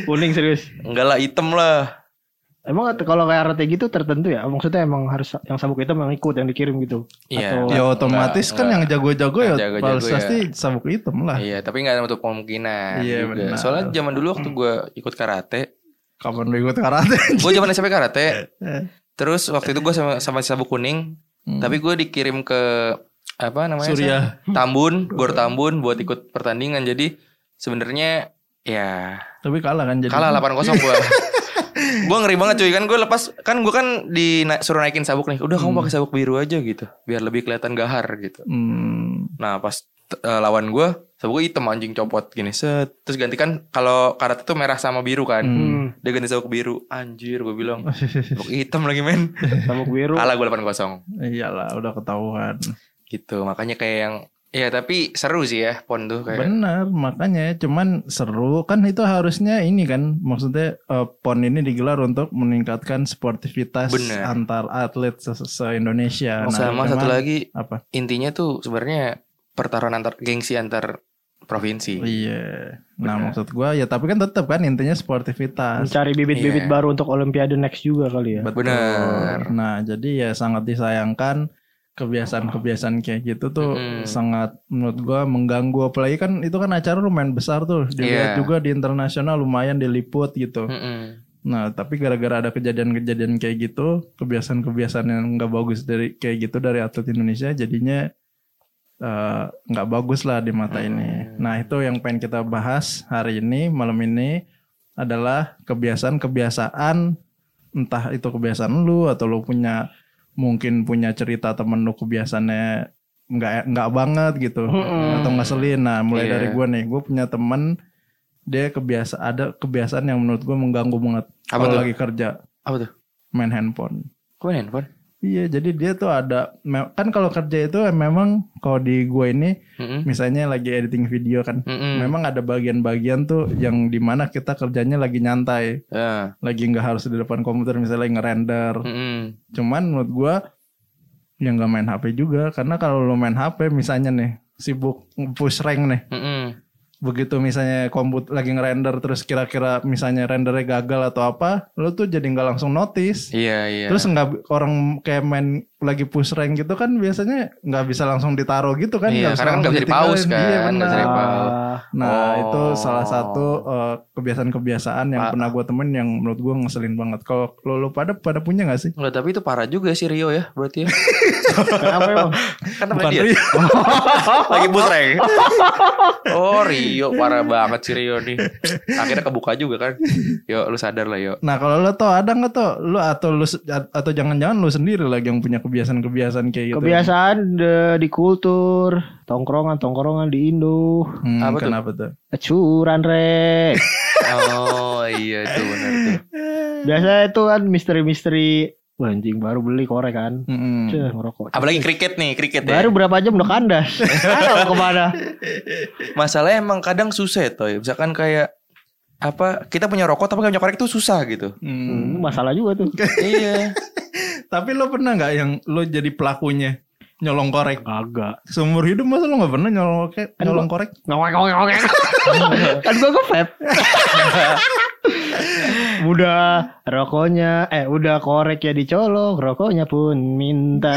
Kuning 0.07 0.31
serius. 0.33 0.71
Enggak 0.87 1.07
lah 1.11 1.19
hitam 1.19 1.51
lah. 1.53 2.00
Emang 2.61 2.85
kalau 2.99 3.25
kayak 3.25 3.57
RT 3.57 3.61
gitu 3.71 3.89
tertentu 3.89 4.29
ya? 4.29 4.45
Maksudnya 4.45 4.85
emang 4.85 5.09
harus 5.09 5.33
yang 5.43 5.57
sabuk 5.57 5.81
hitam 5.81 5.97
yang 5.97 6.13
ikut 6.13 6.35
yang 6.35 6.45
dikirim 6.45 6.77
gitu? 6.81 7.09
Iya. 7.27 7.57
Atau- 7.57 7.69
Ya 7.71 7.83
otomatis 7.83 8.47
Enggak, 8.47 8.53
kan 8.53 8.61
enggak. 8.61 8.75
yang 8.77 8.85
jago-jago 8.87 9.41
ya 9.41 9.55
jago-jago 9.57 9.97
pasti 9.97 10.07
ya. 10.07 10.15
pasti 10.15 10.37
sabuk 10.53 10.85
hitam 10.87 11.17
lah. 11.25 11.37
Iya, 11.37 11.59
tapi 11.61 11.77
nggak 11.81 11.97
menutup 11.99 12.21
kemungkinan 12.21 13.01
Iya, 13.01 13.17
juga. 13.23 13.31
benar. 13.33 13.57
Soalnya 13.57 13.85
zaman 13.91 14.13
dulu 14.13 14.27
waktu 14.31 14.49
gue 14.51 14.73
ikut 14.95 15.15
karate, 15.15 15.61
Kapan 16.17 16.45
lu 16.47 16.57
ikut 16.61 16.77
karate? 16.77 17.17
gue 17.35 17.51
zaman 17.51 17.69
SMP 17.71 17.89
karate. 17.89 18.25
Eh. 18.61 18.83
Terus 19.17 19.49
waktu 19.49 19.73
itu 19.73 19.81
gue 19.81 19.93
sama, 19.93 20.13
sama 20.19 20.41
sabuk 20.41 20.69
kuning, 20.69 21.17
Hmm. 21.41 21.57
tapi 21.59 21.77
gue 21.77 21.97
dikirim 21.99 22.41
ke 22.41 22.61
apa 23.37 23.65
namanya? 23.65 23.89
Surya. 23.89 24.19
Sa? 24.45 24.53
Tambun, 24.55 25.09
Gor 25.09 25.33
Tambun 25.33 25.81
buat 25.81 25.97
ikut 25.97 26.29
pertandingan. 26.29 26.85
Jadi 26.85 27.17
sebenarnya 27.55 28.37
ya 28.63 29.17
Tapi 29.41 29.57
kalah 29.59 29.85
kan 29.85 29.97
jadi. 29.99 30.13
kalah 30.13 30.29
8-0 30.31 30.77
gue. 30.77 30.95
gue 32.03 32.19
ngeri 32.19 32.37
banget 32.37 32.57
cuy 32.59 32.71
kan 32.71 32.85
gue 32.85 32.99
lepas 32.99 33.23
kan 33.39 33.57
gue 33.59 33.71
kan 33.71 33.87
disuruh 34.07 34.81
naikin 34.81 35.03
sabuk 35.03 35.27
nih. 35.27 35.39
Udah 35.39 35.57
kamu 35.57 35.77
pakai 35.77 35.93
sabuk 35.93 36.11
biru 36.11 36.37
aja 36.37 36.57
gitu, 36.57 36.85
biar 37.05 37.21
lebih 37.21 37.43
kelihatan 37.43 37.73
gahar 37.73 38.05
gitu. 38.17 38.43
Hmm. 38.43 39.29
Nah 39.35 39.57
pas 39.57 39.85
eh, 40.13 40.41
lawan 40.41 40.69
gue 40.69 40.89
sabuk 41.17 41.37
gue 41.37 41.43
hitam 41.47 41.67
anjing 41.67 41.93
copot 41.93 42.27
gini 42.27 42.51
set 42.51 42.97
terus 43.03 43.15
gantikan 43.15 43.69
kalau 43.69 44.17
karate 44.17 44.43
tuh 44.43 44.55
merah 44.55 44.75
sama 44.75 45.01
biru 45.01 45.23
kan 45.23 45.45
Hmm. 45.45 45.87
dia 45.99 46.11
ganti 46.11 46.27
sabuk 46.27 46.49
biru 46.49 46.89
anjir 46.89 47.41
gue 47.41 47.53
bilang 47.53 47.85
sabuk 48.31 48.49
hitam 48.49 48.83
lagi 48.83 49.01
men 49.01 49.37
Sabuk 49.63 49.87
biru. 49.87 50.17
kalah 50.17 50.33
gue 50.33 50.47
8-0 50.65 51.05
Iyalah 51.23 51.77
udah 51.77 51.93
ketahuan. 51.93 52.57
gitu 53.05 53.43
makanya 53.43 53.75
kayak 53.75 53.99
yang 54.01 54.15
ya 54.51 54.67
tapi 54.67 55.15
seru 55.15 55.47
sih 55.47 55.63
ya 55.63 55.79
pon 55.87 56.11
tuh 56.11 56.27
kayak 56.27 56.43
Benar, 56.43 56.91
makanya 56.91 57.55
cuman 57.55 58.03
seru 58.11 58.67
kan 58.67 58.83
itu 58.83 59.07
harusnya 59.07 59.63
ini 59.63 59.87
kan 59.87 60.19
maksudnya 60.19 60.75
eh, 60.77 61.07
PON 61.23 61.47
ini 61.47 61.63
digelar 61.63 62.03
untuk 62.03 62.35
meningkatkan 62.35 63.07
sportivitas 63.07 63.95
Benar. 63.95 64.27
antar 64.27 64.65
atlet 64.67 65.15
se, 65.23 65.39
Indonesia. 65.71 66.51
sama 66.51 66.91
satu 66.91 67.07
lagi 67.07 67.55
apa? 67.55 67.87
intinya 67.95 68.35
tuh 68.35 68.59
sebenarnya 68.59 69.23
pertarungan 69.55 70.03
antar 70.03 70.19
gengsi 70.19 70.59
antar 70.59 70.99
provinsi 71.41 71.99
Iya. 72.03 72.79
Nah, 73.01 73.17
Benar. 73.17 73.19
maksud 73.33 73.51
gua 73.51 73.73
ya 73.73 73.87
tapi 73.87 74.07
kan 74.07 74.19
tetap 74.19 74.47
kan 74.47 74.61
intinya 74.63 74.93
sportivitas. 74.95 75.89
Mencari 75.89 76.13
bibit-bibit 76.13 76.67
Iya. 76.67 76.71
baru 76.71 76.93
untuk 76.93 77.07
Olimpiade 77.11 77.55
next 77.55 77.83
juga 77.83 78.07
kali 78.07 78.39
ya. 78.39 78.43
Betul. 78.45 78.67
Benar. 78.67 79.41
Nah, 79.51 79.75
jadi 79.83 80.11
ya 80.27 80.31
sangat 80.35 80.67
disayangkan 80.67 81.51
kebiasaan-kebiasaan 81.95 83.03
kayak 83.03 83.21
gitu 83.27 83.51
tuh 83.51 83.77
Mm-mm. 83.77 84.07
sangat 84.07 84.57
menurut 84.67 84.99
gua 85.03 85.21
mengganggu 85.27 85.91
apalagi 85.91 86.17
kan 86.17 86.41
itu 86.41 86.57
kan 86.57 86.71
acara 86.71 86.99
lumayan 86.99 87.35
besar 87.35 87.63
tuh 87.65 87.91
dilihat 87.91 88.35
Iya. 88.35 88.39
juga 88.41 88.57
di 88.59 88.71
internasional 88.71 89.37
lumayan 89.37 89.77
diliput 89.77 90.33
gitu. 90.35 90.65
Mm-mm. 90.67 91.21
Nah, 91.41 91.73
tapi 91.73 91.97
gara-gara 91.97 92.45
ada 92.45 92.53
kejadian-kejadian 92.53 93.41
kayak 93.41 93.73
gitu, 93.73 94.13
kebiasaan-kebiasaan 94.21 95.09
yang 95.09 95.41
nggak 95.41 95.49
bagus 95.49 95.89
dari 95.89 96.13
kayak 96.13 96.49
gitu 96.49 96.61
dari 96.61 96.85
atlet 96.85 97.09
Indonesia 97.11 97.49
jadinya 97.51 98.13
eh, 99.01 99.45
nggak 99.49 99.89
bagus 99.89 100.29
lah 100.29 100.45
di 100.45 100.53
mata 100.53 100.85
ini. 100.85 101.33
Nah, 101.41 101.57
itu 101.57 101.81
yang 101.81 101.97
pengen 101.99 102.21
kita 102.21 102.45
bahas 102.45 103.09
hari 103.09 103.41
ini 103.41 103.73
malam 103.73 103.97
ini 103.99 104.45
adalah 104.93 105.57
kebiasaan-kebiasaan 105.65 107.17
entah 107.71 108.05
itu 108.13 108.29
kebiasaan 108.29 108.85
lu 108.85 109.09
atau 109.09 109.25
lu 109.25 109.41
punya 109.41 109.89
mungkin 110.41 110.83
punya 110.83 111.13
cerita 111.13 111.53
temen 111.53 111.85
lu 111.85 111.93
kebiasaannya 111.93 112.89
nggak 113.29 113.53
nggak 113.69 113.89
banget 113.91 114.33
gitu 114.43 114.65
Mm-mm. 114.65 115.21
atau 115.21 115.31
ngeselin. 115.31 115.81
Nah, 115.81 116.01
mulai 116.01 116.25
Iya. 116.25 116.33
dari 116.35 116.47
gue 116.51 116.67
nih, 116.67 116.83
gue 116.85 117.01
punya 117.01 117.25
temen 117.27 117.77
dia 118.43 118.67
kebiasa 118.69 119.21
ada 119.21 119.53
kebiasaan 119.53 120.03
yang 120.05 120.19
menurut 120.19 120.41
gue 120.41 120.57
mengganggu 120.57 120.97
banget 120.97 121.27
Apa 121.47 121.61
kalau 121.61 121.71
tuh? 121.71 121.79
lagi 121.79 121.95
kerja 121.95 122.29
apa 122.61 122.77
tuh 122.79 122.91
main 123.31 123.49
handphone. 123.49 124.11
kok 124.35 124.47
main 124.47 124.59
handphone 124.59 124.89
Iya, 125.21 125.53
jadi 125.53 125.77
dia 125.77 125.93
tuh 125.93 126.09
ada 126.09 126.57
kan 126.97 127.13
kalau 127.13 127.29
kerja 127.29 127.69
itu 127.69 127.77
memang 127.93 128.49
kalau 128.65 128.81
di 128.81 129.05
gue 129.05 129.27
ini 129.29 129.51
Mm-mm. 129.77 130.09
misalnya 130.09 130.49
lagi 130.49 130.73
editing 130.73 131.13
video 131.13 131.45
kan, 131.45 131.61
Mm-mm. 131.61 132.01
memang 132.01 132.25
ada 132.25 132.41
bagian-bagian 132.41 133.29
tuh 133.29 133.53
yang 133.61 133.93
di 133.93 134.01
mana 134.01 134.33
kita 134.33 134.57
kerjanya 134.57 134.97
lagi 134.97 135.21
nyantai, 135.21 135.85
Ya. 135.93 136.33
lagi 136.41 136.65
nggak 136.65 136.81
harus 136.81 137.05
di 137.05 137.21
depan 137.21 137.45
komputer 137.45 137.77
misalnya 137.77 138.09
lagi 138.09 138.15
ngerender. 138.17 138.75
Mm-mm. 138.81 139.17
Cuman 139.53 139.83
menurut 139.93 140.09
gue 140.09 140.35
yang 141.41 141.61
nggak 141.61 141.69
main 141.69 141.89
HP 141.89 142.05
juga 142.17 142.49
karena 142.49 142.81
kalau 142.81 143.05
lo 143.05 143.13
main 143.13 143.37
HP 143.37 143.69
misalnya 143.69 144.09
nih 144.09 144.31
sibuk 144.57 145.09
push 145.37 145.61
rank 145.61 145.85
nih 145.85 146.01
Mm-mm. 146.13 146.45
Begitu 147.01 147.41
misalnya 147.41 147.89
komputer 147.89 148.37
lagi 148.37 148.53
ngerender 148.53 149.01
terus 149.01 149.25
kira-kira 149.25 149.81
misalnya 149.89 150.29
rendernya 150.29 150.79
gagal 150.79 151.17
atau 151.17 151.33
apa 151.33 151.73
lo 151.81 151.97
tuh 151.97 152.05
jadi 152.05 152.23
nggak 152.23 152.57
langsung 152.57 152.77
notice. 152.77 153.33
Iya 153.33 153.61
iya. 153.73 153.87
Terus 153.89 154.05
nggak 154.05 154.53
orang 154.53 155.01
kayak 155.01 155.25
main 155.25 155.65
lagi 155.83 156.05
push 156.05 156.31
rank 156.31 156.55
gitu 156.55 156.75
kan 156.75 156.93
biasanya 156.95 157.57
nggak 157.59 157.85
bisa 157.87 158.05
langsung 158.05 158.33
ditaruh 158.33 158.77
gitu 158.77 158.97
kan 158.97 159.09
Iya, 159.09 159.33
bisa 159.33 159.39
karena 159.39 159.51
kan 159.51 159.57
langsung 159.57 159.65
nggak 159.65 159.75
bisa 159.75 159.83
di-pause 159.83 160.13
ditinggalin. 160.21 160.31
kan, 160.37 160.45
iya 160.47 160.59
nggak 160.61 160.77
bisa 160.79 160.93
benar 160.93 161.01
di-pause. 161.03 161.51
Ah, 161.51 161.77
nah 161.91 162.09
Oh. 162.11 162.33
itu 162.39 162.63
salah 162.77 163.07
satu 163.07 163.47
eh, 163.63 163.95
kebiasaan-kebiasaan 164.13 165.07
yang 165.09 165.23
Pak. 165.23 165.31
pernah 165.33 165.49
gue 165.49 165.65
temen 165.65 165.89
yang 165.91 166.09
menurut 166.15 166.39
gue 166.39 166.55
ngeselin 166.59 166.95
banget 166.95 167.21
kalau 167.23 167.57
lo, 167.63 167.75
lo 167.79 167.89
pada 167.91 168.13
pada 168.13 168.39
punya 168.39 168.63
nggak 168.63 168.77
sih 168.79 168.91
Enggak, 168.93 169.13
tapi 169.15 169.29
itu 169.31 169.41
parah 169.41 169.65
juga 169.65 169.91
sih 169.91 170.07
Rio 170.07 170.29
ya 170.29 170.53
berarti 170.53 170.85
ya. 170.85 170.89
kenapa 171.81 172.09
emang? 172.09 172.31
kan 172.31 172.87
Bukan 172.87 172.87
namanya 172.91 173.11
dia. 173.11 173.23
Rio. 173.25 173.41
Lagi 174.53 174.69
busreng. 174.69 175.11
oh 176.37 176.61
Rio 176.63 177.09
parah 177.13 177.43
banget 177.43 177.81
sih 177.83 177.95
Rio 177.95 178.17
nih. 178.19 178.37
Akhirnya 178.93 179.25
kebuka 179.25 179.53
juga 179.55 179.77
kan. 179.81 179.93
Yo 180.45 180.67
lu 180.67 180.77
sadar 180.77 181.07
lah 181.07 181.17
yo. 181.17 181.33
Nah 181.41 181.57
kalau 181.57 181.79
lo 181.79 181.93
tau 181.93 182.13
ada 182.13 182.31
nggak 182.31 182.53
tau 182.53 182.79
lo 182.79 182.99
atau 182.99 183.31
lo 183.31 183.45
se- 183.45 183.63
atau 183.67 184.11
jangan-jangan 184.11 184.57
lo 184.57 184.69
sendiri 184.69 185.05
lagi 185.05 185.27
yang 185.27 185.41
punya 185.41 185.59
kebiasaan-kebiasaan 185.71 186.51
kayak 186.51 186.67
gitu. 186.69 186.77
Kebiasaan 186.83 187.37
de- 187.55 187.97
di 187.97 188.09
kultur, 188.11 188.99
tongkrongan-tongkrongan 189.25 190.29
di 190.29 190.51
Indo. 190.51 191.07
Hmm, 191.23 191.39
Apa 191.41 191.57
tuh? 191.57 191.67
kenapa 191.71 191.89
tuh? 191.95 192.11
Curan 192.37 193.01
rek. 193.01 193.79
Oh 194.31 195.03
iya 195.09 195.43
itu 195.43 195.61
benar 195.65 195.91
tuh. 195.91 196.19
Biasanya 196.85 197.21
itu 197.27 197.43
kan 197.43 197.61
misteri-misteri 197.67 198.51
Wah, 198.95 199.09
anjing 199.09 199.41
baru 199.41 199.65
beli 199.65 199.89
korek 199.89 200.13
kan. 200.13 200.45
Cih, 200.93 201.09
ngerokok. 201.09 201.57
Apalagi 201.57 201.81
kriket 201.81 202.21
nih, 202.21 202.37
kriket 202.37 202.69
ya. 202.69 202.79
Baru 202.79 202.93
berapa 202.93 203.17
jam 203.19 203.33
udah 203.33 203.49
kandas. 203.49 203.97
Ah, 204.29 204.61
mau 204.61 204.71
ke 204.71 204.77
mana? 204.77 205.07
Masalahnya 206.13 206.61
emang 206.61 206.85
kadang 206.85 207.09
susah 207.09 207.49
ya, 207.49 207.51
Toy. 207.51 207.81
Misalkan 207.81 208.13
kayak 208.13 208.53
apa 209.17 209.65
kita 209.69 209.89
punya 209.89 210.05
rokok 210.05 210.29
tapi 210.29 210.41
gak 210.41 210.53
punya 210.53 210.63
korek 210.63 210.77
itu 210.77 210.85
susah 210.87 211.25
gitu. 211.25 211.57
Hmm. 211.65 211.89
Hmm, 211.89 212.21
masalah 212.21 212.53
juga 212.53 212.77
tuh. 212.77 212.93
iya. 213.19 213.73
Tapi 214.51 214.75
lo 214.75 214.91
pernah 214.91 215.15
nggak 215.15 215.33
yang 215.39 215.63
lo 215.71 215.87
jadi 215.87 216.11
pelakunya 216.11 216.83
nyolong 217.23 217.55
korek? 217.55 217.87
Agak. 217.87 218.43
Seumur 218.51 218.83
hidup 218.83 219.07
masa 219.07 219.31
lo 219.31 219.39
nggak 219.39 219.53
pernah 219.55 219.71
nyolong 219.71 220.11
korek? 220.11 220.35
Nyolong 220.43 220.67
korek? 220.67 220.91
Ngawek 221.07 221.31
ngawek 221.31 221.53
ngawek. 221.55 221.79
kan 222.83 222.95
gua 222.99 223.11
ngevap. 223.15 223.49
udah 226.11 226.43
rokoknya 226.89 227.69
eh 227.71 227.85
udah 227.87 228.19
korek 228.25 228.65
ya 228.65 228.73
dicolok 228.73 229.37
rokoknya 229.37 229.85
pun 229.85 230.17
minta 230.41 230.97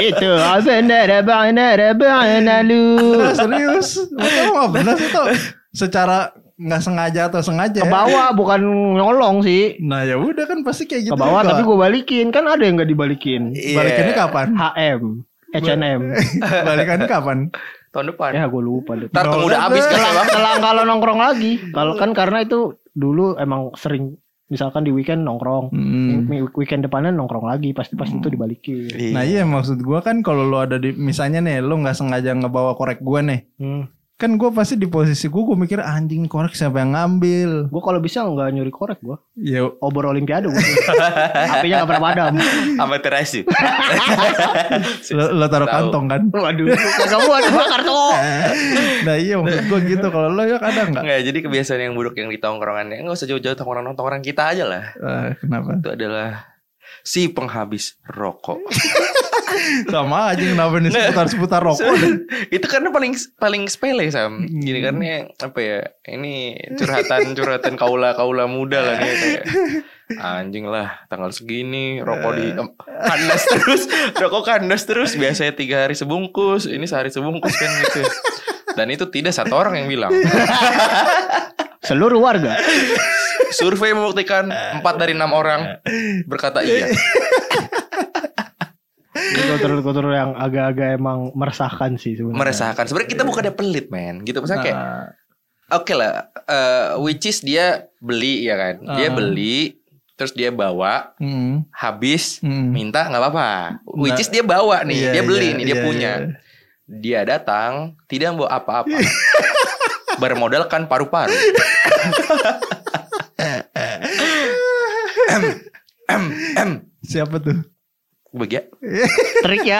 itu 0.00 0.30
benar 0.64 1.08
benar 1.22 1.78
benar 1.94 2.60
lu 2.66 3.22
serius? 3.30 4.08
Lo 4.10 4.50
nggak 4.50 4.68
pernah 4.74 4.94
sih? 4.98 5.10
Secara 5.70 6.32
nggak 6.56 6.80
sengaja 6.80 7.20
atau 7.26 7.40
sengaja? 7.40 7.76
ke 7.76 7.86
ya? 7.86 7.90
bawah 7.90 8.30
bukan 8.30 8.60
nyolong 8.94 9.40
sih 9.40 9.74
Nah 9.80 10.02
ya 10.02 10.14
udah 10.14 10.44
kan 10.44 10.62
pasti 10.62 10.84
kayak 10.84 11.02
gitu. 11.06 11.12
ke 11.12 11.18
bawah 11.18 11.42
tapi 11.42 11.60
gue 11.60 11.76
balikin 11.76 12.26
kan 12.28 12.46
ada 12.46 12.62
yang 12.62 12.76
nggak 12.76 12.86
dibalikin 12.88 13.50
Iya. 13.50 13.76
Balikannya 13.76 14.14
kapan? 14.14 14.46
HM 14.54 15.02
H&M 15.52 16.00
Balikannya 16.68 17.06
kapan? 17.06 17.38
Tahun 17.90 18.06
depan. 18.08 18.30
ya 18.32 18.44
gue 18.44 18.58
lupa 18.60 18.94
deh 18.94 19.06
Ntar 19.06 19.22
tunggu 19.24 19.46
udah 19.48 19.60
habis 19.64 19.82
kan 19.82 19.98
selang 20.28 20.58
kalau 20.60 20.82
nongkrong 20.84 21.20
lagi 21.20 21.58
kalau 21.70 21.94
kan 21.94 22.10
karena 22.10 22.42
itu 22.42 22.74
dulu 22.90 23.34
emang 23.34 23.74
sering 23.74 24.14
misalkan 24.44 24.82
di 24.82 24.90
weekend 24.90 25.22
nongkrong 25.22 25.70
Hmm. 25.70 26.26
Weekend 26.52 26.82
depannya 26.82 27.10
nongkrong 27.10 27.44
lagi 27.44 27.70
pasti 27.70 27.94
pasti 27.94 28.14
itu 28.14 28.28
dibalikin 28.28 28.90
Nah 29.10 29.22
iya 29.22 29.42
maksud 29.42 29.78
gua 29.80 29.98
kan 29.98 30.20
kalau 30.20 30.44
lo 30.44 30.60
ada 30.60 30.76
di 30.76 30.90
misalnya 30.90 31.38
nih 31.40 31.58
lo 31.58 31.74
nggak 31.76 31.96
sengaja 31.96 32.30
ngebawa 32.30 32.74
korek 32.74 32.98
gua 33.00 33.18
nih, 33.20 33.46
hmm. 33.56 33.82
Kan 34.24 34.32
gua 34.34 34.48
pasti 34.50 34.74
di 34.74 34.88
posisi 34.88 35.28
gua 35.28 35.44
gua 35.44 35.56
mikir 35.60 35.76
anjing 35.78 36.24
korek 36.24 36.56
siapa 36.56 36.80
yang 36.80 36.96
ngambil? 36.96 37.68
gue 37.68 37.82
kalau 37.84 38.00
bisa 38.00 38.24
nggak 38.24 38.48
nyuri 38.50 38.72
korek 38.72 38.96
gue 38.98 39.16
Ya 39.36 39.60
obor 39.78 40.08
olimpiade 40.08 40.48
gue 40.48 40.56
apinya 41.52 41.84
nggak 41.84 41.88
pernah 41.92 42.02
padam 42.02 42.34
Amatir 42.80 43.12
aja. 43.12 43.40
lo, 45.12 45.24
lo 45.34 45.46
taruh 45.46 45.68
kantong 45.68 46.04
kan? 46.08 46.22
waduh 46.32 46.66
kagak 46.72 47.20
buat 47.20 47.44
bakar 47.52 47.80
tuh 47.84 48.12
nah 49.04 49.16
iya 49.16 49.36
maksud 49.36 49.68
gua 49.68 49.78
gitu 49.82 50.06
kalau 50.08 50.28
lo 50.30 50.42
ya 50.42 50.56
ada 50.56 50.88
nggak? 50.88 51.02
Enggak, 51.04 51.20
jadi 51.20 51.38
kebiasaan 51.44 51.80
yang 51.82 51.94
buruk 51.94 52.16
yang 52.16 52.32
di 52.32 52.40
tongkrongannya 52.40 53.04
enggak 53.04 53.14
usah 53.14 53.28
jauh-jauh 53.28 53.52
tongkrongan-tongkrongan 53.54 54.24
kita 54.24 54.56
aja 54.56 54.64
lah. 54.64 54.84
Eh, 54.96 55.28
kenapa? 55.36 55.76
Itu 55.76 55.90
adalah 55.92 56.53
si 57.02 57.30
penghabis 57.30 57.98
rokok. 58.06 58.60
Sama 59.92 60.34
aja 60.34 60.42
kenapa 60.42 60.82
nih 60.82 60.90
seputar-seputar 60.90 61.60
rokok? 61.62 61.94
itu 62.50 62.66
karena 62.66 62.90
paling 62.90 63.14
paling 63.38 63.70
sepele 63.70 64.10
sam. 64.10 64.44
Gini 64.50 64.82
karena 64.82 65.30
apa 65.30 65.58
ya? 65.62 65.78
Ini 66.10 66.58
curhatan-curhatan 66.74 67.78
kaula-kaula 67.78 68.50
muda 68.50 68.82
lah 68.82 68.96
nih 68.98 69.14
kayak 69.14 69.44
anjing 70.20 70.68
lah 70.68 71.00
tanggal 71.08 71.32
segini 71.32 72.04
rokok 72.04 72.32
di 72.36 72.46
em, 72.52 72.68
kandas 72.76 73.42
terus 73.56 73.82
rokok 74.12 74.44
kandas 74.44 74.84
terus 74.84 75.16
biasanya 75.16 75.56
tiga 75.56 75.88
hari 75.88 75.96
sebungkus 75.96 76.68
ini 76.68 76.84
sehari 76.84 77.08
sebungkus 77.08 77.56
kan 77.56 77.70
gitu 77.80 78.04
dan 78.76 78.92
itu 78.92 79.08
tidak 79.08 79.32
satu 79.32 79.56
orang 79.56 79.80
yang 79.80 79.88
bilang 79.88 80.12
seluruh 81.80 82.20
warga 82.20 82.60
survei 83.54 83.94
membuktikan 83.94 84.50
empat 84.50 84.94
dari 84.98 85.14
enam 85.14 85.30
orang 85.30 85.78
berkata 86.26 86.60
iya 86.60 86.90
kotor-kotor 89.54 90.10
yang 90.10 90.34
agak-agak 90.34 90.98
emang 90.98 91.30
meresahkan 91.32 91.94
sih 91.94 92.18
sebenarnya 92.18 92.40
meresahkan 92.40 92.84
sebenarnya 92.84 93.10
kita 93.10 93.22
bukannya 93.22 93.52
pelit 93.52 93.86
men 93.88 94.22
gitu 94.22 94.42
misalnya 94.42 94.62
kayak 94.62 94.76
Nah, 94.76 95.06
Oke 95.72 95.96
lah, 95.96 96.28
eh, 96.44 96.92
which 97.00 97.24
is 97.24 97.40
dia 97.40 97.88
beli 97.96 98.44
ya 98.44 98.52
kan, 98.52 98.74
dia 99.00 99.08
Ah. 99.08 99.16
beli, 99.16 99.80
terus 100.12 100.36
dia 100.36 100.52
bawa, 100.52 101.16
hmm, 101.16 101.72
habis, 101.72 102.36
hmm. 102.44 102.68
minta 102.68 103.08
nggak 103.08 103.16
apa-apa. 103.18 103.48
Which 103.88 104.12
Nah, 104.12 104.20
is 104.20 104.28
dia 104.28 104.44
bawa 104.44 104.84
nih, 104.84 104.92
iya, 105.08 105.10
dia 105.16 105.22
beli 105.24 105.48
iya, 105.50 105.56
nih, 105.56 105.64
dia 105.64 105.72
iya, 105.72 105.82
punya. 105.82 106.12
iya. 106.20 106.36
Dia 106.84 107.20
datang, 107.24 107.96
tidak 108.12 108.36
membawa 108.36 108.60
apa-apa, 108.60 108.92
bermodalkan 110.22 110.84
paru-paru. 110.84 111.32
Siapa 117.02 117.36
tuh? 117.38 117.58
bagia. 118.30 118.66
trik 119.40 119.62
ya 119.62 119.78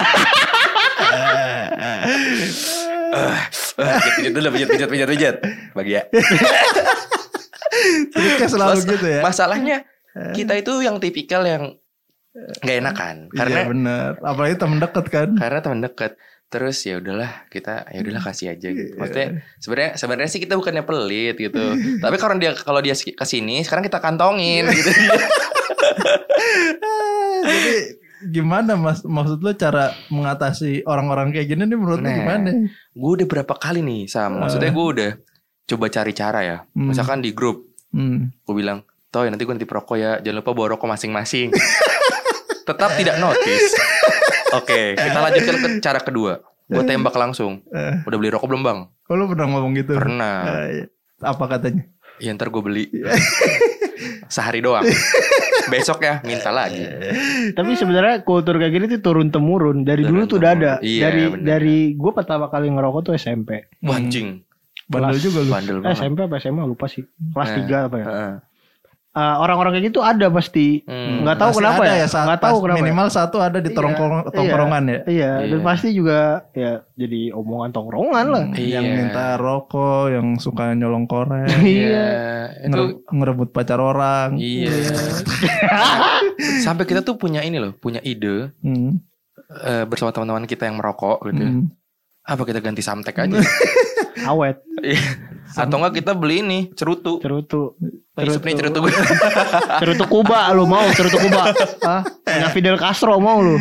Pijat 4.17 4.33
dulu, 4.33 4.49
pijat, 4.51 4.69
pijat, 4.71 4.89
pijat, 4.89 5.09
pijat. 5.09 5.37
Bagia. 5.73 6.01
Triknya 8.11 8.49
selalu 8.49 8.73
Mas- 8.79 8.87
gitu 8.87 9.07
ya. 9.09 9.21
Masalahnya 9.21 9.77
kita 10.33 10.55
itu 10.55 10.73
yang 10.81 10.99
tipikal 10.99 11.43
yang 11.43 11.75
nggak 12.35 12.77
enakan 12.79 13.17
karena 13.31 13.59
iya 13.61 13.67
bener. 13.67 14.11
Apalagi 14.21 14.55
temen 14.57 14.79
deket 14.79 15.07
kan. 15.07 15.29
karena 15.35 15.59
teman 15.61 15.81
dekat 15.81 16.13
terus 16.47 16.83
ya 16.83 16.99
udahlah 16.99 17.47
kita 17.47 17.87
ya 17.89 17.99
udahlah 17.99 18.23
kasih 18.25 18.47
aja 18.51 18.69
Iya. 18.69 18.75
gitu. 18.77 18.95
Maksudnya 18.97 19.29
sebenarnya 19.59 19.91
sebenarnya 19.95 20.31
sih 20.31 20.41
kita 20.43 20.55
bukannya 20.55 20.83
pelit 20.83 21.35
gitu. 21.37 21.63
Tapi 21.99 22.17
kalau 22.19 22.35
dia 22.35 22.55
kalau 22.55 22.79
dia 22.79 22.95
ke 22.95 23.25
sini 23.25 23.63
sekarang 23.63 23.83
kita 23.83 23.99
kantongin 23.99 24.67
gitu. 24.69 24.91
Jadi 27.45 27.75
gimana 28.27 28.73
mas? 28.75 29.03
Maksud 29.03 29.39
lo 29.39 29.53
cara 29.53 29.93
mengatasi 30.09 30.85
orang-orang 30.85 31.29
kayak 31.31 31.47
gini 31.47 31.65
nih 31.65 31.77
menurut 31.77 31.99
lo 31.99 32.05
Nah. 32.05 32.15
gimana? 32.15 32.51
gue 32.91 33.11
udah 33.15 33.27
berapa 33.27 33.55
kali 33.55 33.81
nih 33.81 34.07
Sam. 34.07 34.39
Maksudnya 34.39 34.71
gue 34.71 34.87
udah 34.87 35.11
coba 35.65 35.87
cari 35.89 36.13
cara 36.13 36.41
ya. 36.41 36.57
Hmm. 36.71 36.89
Misalkan 36.89 37.21
di 37.21 37.31
grup 37.31 37.69
Hmm. 37.89 38.33
gue 38.35 38.55
bilang, 38.55 38.83
"Toy, 39.09 39.29
nanti 39.29 39.43
gue 39.43 39.53
nanti 39.53 39.65
perokok 39.65 39.95
ya. 39.95 40.19
Jangan 40.19 40.41
lupa 40.41 40.51
bawa 40.51 40.67
rokok 40.73 40.89
masing-masing." 40.89 41.53
Tetap 42.69 42.97
tidak 42.97 43.17
notice. 43.19 43.71
Oke, 44.59 44.95
kita 44.95 45.19
lanjutkan 45.21 45.57
ke 45.57 45.69
cara 45.79 46.01
kedua. 46.01 46.41
Gue 46.65 46.81
tembak 46.83 47.13
langsung. 47.13 47.61
Eh, 47.69 48.01
Udah 48.03 48.17
beli 48.17 48.31
rokok 48.31 48.49
belum 48.49 48.63
bang? 48.63 48.79
oh, 49.05 49.15
lo 49.15 49.29
pernah 49.29 49.47
ngomong 49.47 49.77
gitu? 49.77 49.93
Pernah. 49.95 50.65
Eh, 50.65 50.89
apa 51.21 51.45
katanya? 51.47 51.85
Ya 52.17 52.33
ntar 52.33 52.49
gue 52.49 52.63
beli 52.63 52.89
Sehari 54.27 54.59
doang 54.59 54.87
Besok 55.67 55.99
ya 56.01 56.21
minta 56.21 56.49
lagi. 56.49 56.85
Tapi 57.57 57.71
sebenarnya 57.73 58.21
kultur 58.21 58.57
kayak 58.57 58.73
gini 58.73 58.87
tuh 58.89 59.01
turun 59.03 59.29
temurun. 59.29 59.83
Dari 59.83 60.03
dulu 60.03 60.25
Turun 60.25 60.27
tuh 60.27 60.37
udah 60.39 60.51
ada. 60.53 60.73
Iya, 60.79 61.01
dari 61.03 61.23
bener. 61.29 61.45
dari 61.47 61.77
gue 61.93 62.13
pertama 62.13 62.47
kali 62.47 62.69
ngerokok 62.69 63.01
tuh 63.03 63.13
SMP 63.15 63.51
Wancing 63.81 64.41
Bandel 64.85 65.11
Kelas- 65.11 65.23
juga 65.23 65.39
lu. 65.41 65.51
Bandel 65.51 65.77
Eh, 65.77 65.81
banget. 65.83 65.97
SMP 65.99 66.19
apa 66.23 66.37
SMA 66.39 66.63
lupa 66.63 66.87
sih. 66.87 67.03
Kelas 67.05 67.51
3 67.57 67.65
apa 67.85 67.97
ya? 67.97 68.05
Heeh. 68.05 68.21
Eh, 68.27 68.35
orang-orang 69.15 69.73
kayak 69.73 69.87
gitu 69.89 70.01
ada 70.01 70.27
pasti 70.27 70.83
Hmm. 70.83 71.23
nggak 71.23 71.37
tahu 71.37 71.51
Pasti 71.51 71.61
kenapa 71.63 71.83
ada 71.83 71.95
ya 71.95 72.07
saat- 72.07 72.27
nggak 72.27 72.41
tahu 72.41 72.57
kenapa 72.61 72.75
ya. 72.75 72.83
Minimal 72.83 73.09
satu 73.09 73.37
ada 73.39 73.59
di 73.59 73.71
Iya, 73.71 73.77
tongkrong- 73.77 74.25
iya. 74.25 74.35
tongkrongan 74.35 74.83
ya. 74.85 75.01
iya 75.07 75.31
dan 75.45 75.55
Iya. 75.55 75.65
pasti 75.65 75.89
juga 75.91 76.19
ya 76.51 76.73
jadi 76.93 77.21
omongan 77.31 77.71
tongkrongan 77.71 78.27
lah 78.27 78.45
Iya. 78.51 78.75
Yang 78.75 78.87
minta 78.93 79.27
rokok, 79.37 80.05
yang 80.11 80.27
suka 80.37 80.65
nyolong 80.73 81.07
korek, 81.07 81.47
Iya. 81.63 82.07
Itu 82.61 82.69
ngere- 82.69 82.99
ngerebut 83.09 83.49
pacar 83.51 83.79
orang. 83.79 84.35
Iya 84.35 84.75
Sampai 86.61 86.85
kita 86.85 87.01
tuh 87.01 87.15
punya 87.15 87.41
ini 87.41 87.57
loh 87.57 87.73
Punya 87.73 88.01
ide 88.01 88.51
Hmm. 88.59 88.99
eh, 89.61 89.85
Bersama 89.85 90.11
teman-teman 90.11 90.45
kita 90.45 90.65
yang 90.65 90.75
merokok 90.75 91.23
gitu 91.25 91.45
Hmm. 91.45 91.71
Apa 92.21 92.43
kita 92.43 92.59
ganti 92.59 92.81
samtek 92.81 93.15
aja 93.21 93.37
awet 94.31 94.59
Iya. 94.81 95.01
Atau 95.55 95.77
enggak 95.79 96.03
kita 96.03 96.13
beli 96.19 96.43
ini 96.43 96.59
Cerutu. 96.75 97.23
Cerutu. 97.23 97.79
Isep 98.15 98.43
nih 98.43 98.55
cerutu. 98.59 98.79
gue. 98.83 98.93
Cerutu 99.83 100.05
kuba 100.11 100.51
lu 100.55 100.67
mau? 100.67 100.87
Cerutu 100.95 101.19
kuba. 101.19 101.55
Ah 101.83 102.03
punya 102.35 102.49
Fidel 102.51 102.77
Castro 102.77 103.17
mau 103.23 103.39
lu? 103.41 103.57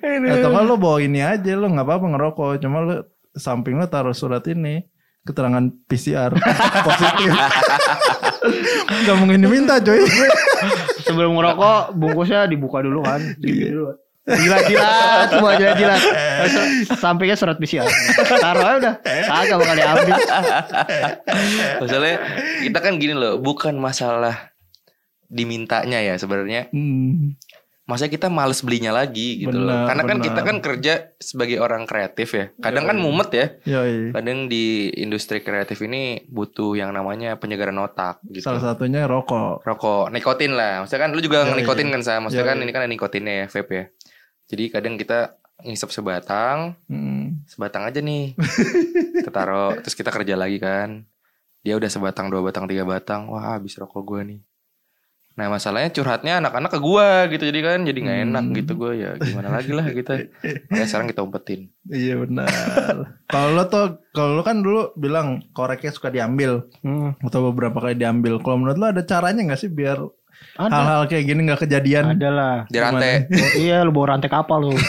Atau 0.00 0.50
kan 0.50 0.64
lo 0.64 0.76
bawa 0.80 0.98
ini 1.04 1.20
aja 1.20 1.52
lo 1.54 1.68
nggak 1.68 1.86
apa-apa 1.86 2.06
ngerokok, 2.16 2.50
cuma 2.64 2.78
lo 2.82 2.94
samping 3.36 3.76
lo 3.78 3.86
taruh 3.86 4.16
surat 4.16 4.42
ini 4.48 4.82
keterangan 5.20 5.68
PCR 5.84 6.32
positif. 6.86 7.32
Gak 9.04 9.16
mungkin 9.20 9.44
diminta 9.44 9.76
coy. 9.78 10.00
sebelum 11.04 11.36
ngerokok 11.36 11.92
bungkusnya 11.92 12.48
dibuka 12.48 12.80
dulu 12.80 13.04
kan. 13.04 13.20
Gini 13.36 13.68
dulu 13.68 13.92
jilat-jilat 14.26 15.26
semua 15.28 15.52
jilat-jilat 15.56 16.00
sampingnya 17.02 17.36
surat 17.36 17.56
PCR 17.56 17.88
taruh 18.36 18.62
aja 18.62 18.76
udah 18.76 18.94
kagak 19.26 19.56
bakal 19.56 19.74
diambil 19.74 20.16
Masalahnya 21.80 22.16
kita 22.60 22.78
kan 22.78 22.92
gini 22.96 23.14
loh 23.14 23.40
Bukan 23.40 23.76
masalah 23.76 24.52
Dimintanya 25.26 26.02
ya 26.02 26.14
sebenarnya 26.14 26.68
Hmm. 26.70 27.34
Masa 27.88 28.06
kita 28.06 28.30
males 28.30 28.62
belinya 28.62 28.94
lagi 28.94 29.42
gitu 29.42 29.50
loh. 29.50 29.66
Benar, 29.66 29.90
Karena 29.90 30.02
kan 30.06 30.16
benar. 30.22 30.26
kita 30.30 30.40
kan 30.46 30.56
kerja 30.62 30.92
sebagai 31.18 31.58
orang 31.58 31.90
kreatif 31.90 32.38
ya. 32.38 32.46
Kadang 32.62 32.86
kan 32.86 32.94
mumet 32.94 33.30
ya. 33.34 33.46
Yoi. 33.66 34.14
Kadang 34.14 34.46
di 34.46 34.94
industri 34.94 35.42
kreatif 35.42 35.82
ini 35.82 36.22
butuh 36.30 36.78
yang 36.78 36.94
namanya 36.94 37.34
penyegaran 37.34 37.74
otak 37.82 38.22
gitu. 38.30 38.46
Salah 38.46 38.62
satunya 38.62 39.10
rokok. 39.10 39.66
Rokok, 39.66 40.14
nikotin 40.14 40.54
lah. 40.54 40.86
Maksudnya 40.86 41.02
kan 41.02 41.10
lu 41.10 41.18
juga 41.18 41.50
Yoi. 41.50 41.66
nikotin 41.66 41.90
kan 41.90 41.98
sama. 42.06 42.30
Maksudnya 42.30 42.46
Yoi. 42.46 42.52
kan 42.54 42.58
ini 42.62 42.70
kan 42.70 42.80
ada 42.86 42.90
nikotinnya 42.94 43.34
ya, 43.34 43.46
vape 43.50 43.74
ya. 43.74 43.84
Jadi 44.50 44.66
kadang 44.68 44.98
kita 44.98 45.38
ngisep 45.62 45.88
sebatang, 45.90 46.74
Hmm. 46.84 47.44
sebatang 47.46 47.86
aja 47.86 48.00
nih. 48.00 48.34
kita 49.16 49.30
taruh, 49.30 49.78
terus 49.78 49.94
kita 49.94 50.10
kerja 50.10 50.34
lagi 50.34 50.58
kan. 50.58 51.06
Dia 51.60 51.76
udah 51.76 51.86
sebatang, 51.86 52.26
dua 52.28 52.42
batang, 52.42 52.64
tiga 52.64 52.82
batang. 52.82 53.28
Wah, 53.28 53.54
habis 53.54 53.76
rokok 53.76 54.02
gua 54.02 54.22
nih. 54.24 54.40
Nah 55.30 55.46
masalahnya 55.46 55.88
curhatnya 55.88 56.36
anak-anak 56.36 56.68
ke 56.68 56.78
gua 56.78 57.24
gitu 57.26 57.46
jadi 57.46 57.60
kan 57.62 57.78
jadi 57.80 57.96
nggak 57.96 58.18
enak 58.26 58.44
Hmm. 58.44 58.56
gitu 58.56 58.72
gua 58.74 58.92
ya 58.92 59.10
gimana 59.16 59.48
lagi 59.50 59.70
lah 59.70 59.86
kita. 59.86 60.26
Makanya 60.68 60.84
sekarang 60.84 61.08
kita 61.08 61.20
umpetin. 61.22 61.60
Iya 61.86 62.18
benar. 62.18 62.50
kalau 63.24 63.54
lo 63.54 63.64
tuh, 63.64 63.86
kalau 64.10 64.36
lo 64.36 64.42
kan 64.42 64.60
dulu 64.60 64.92
bilang 64.96 65.46
koreknya 65.52 65.94
suka 65.94 66.10
diambil 66.10 66.66
Hmm. 66.82 67.14
atau 67.22 67.46
beberapa 67.46 67.78
kali 67.78 67.94
diambil. 67.94 68.42
Kalau 68.42 68.58
menurut 68.58 68.76
lo 68.76 68.86
ada 68.90 69.00
caranya 69.00 69.40
nggak 69.46 69.60
sih 69.60 69.70
biar. 69.70 70.02
Hal-hal 70.60 71.02
kayak 71.08 71.24
gini 71.24 71.40
nggak 71.48 71.60
kejadian? 71.64 72.04
Ada 72.12 72.28
lah. 72.28 72.54
Di 72.68 72.78
rantai. 72.82 73.24
Oh, 73.32 73.50
iya 73.56 73.80
lu 73.80 73.90
bawa 73.94 74.16
rantai 74.16 74.28
kapal 74.28 74.68
lu. 74.68 74.76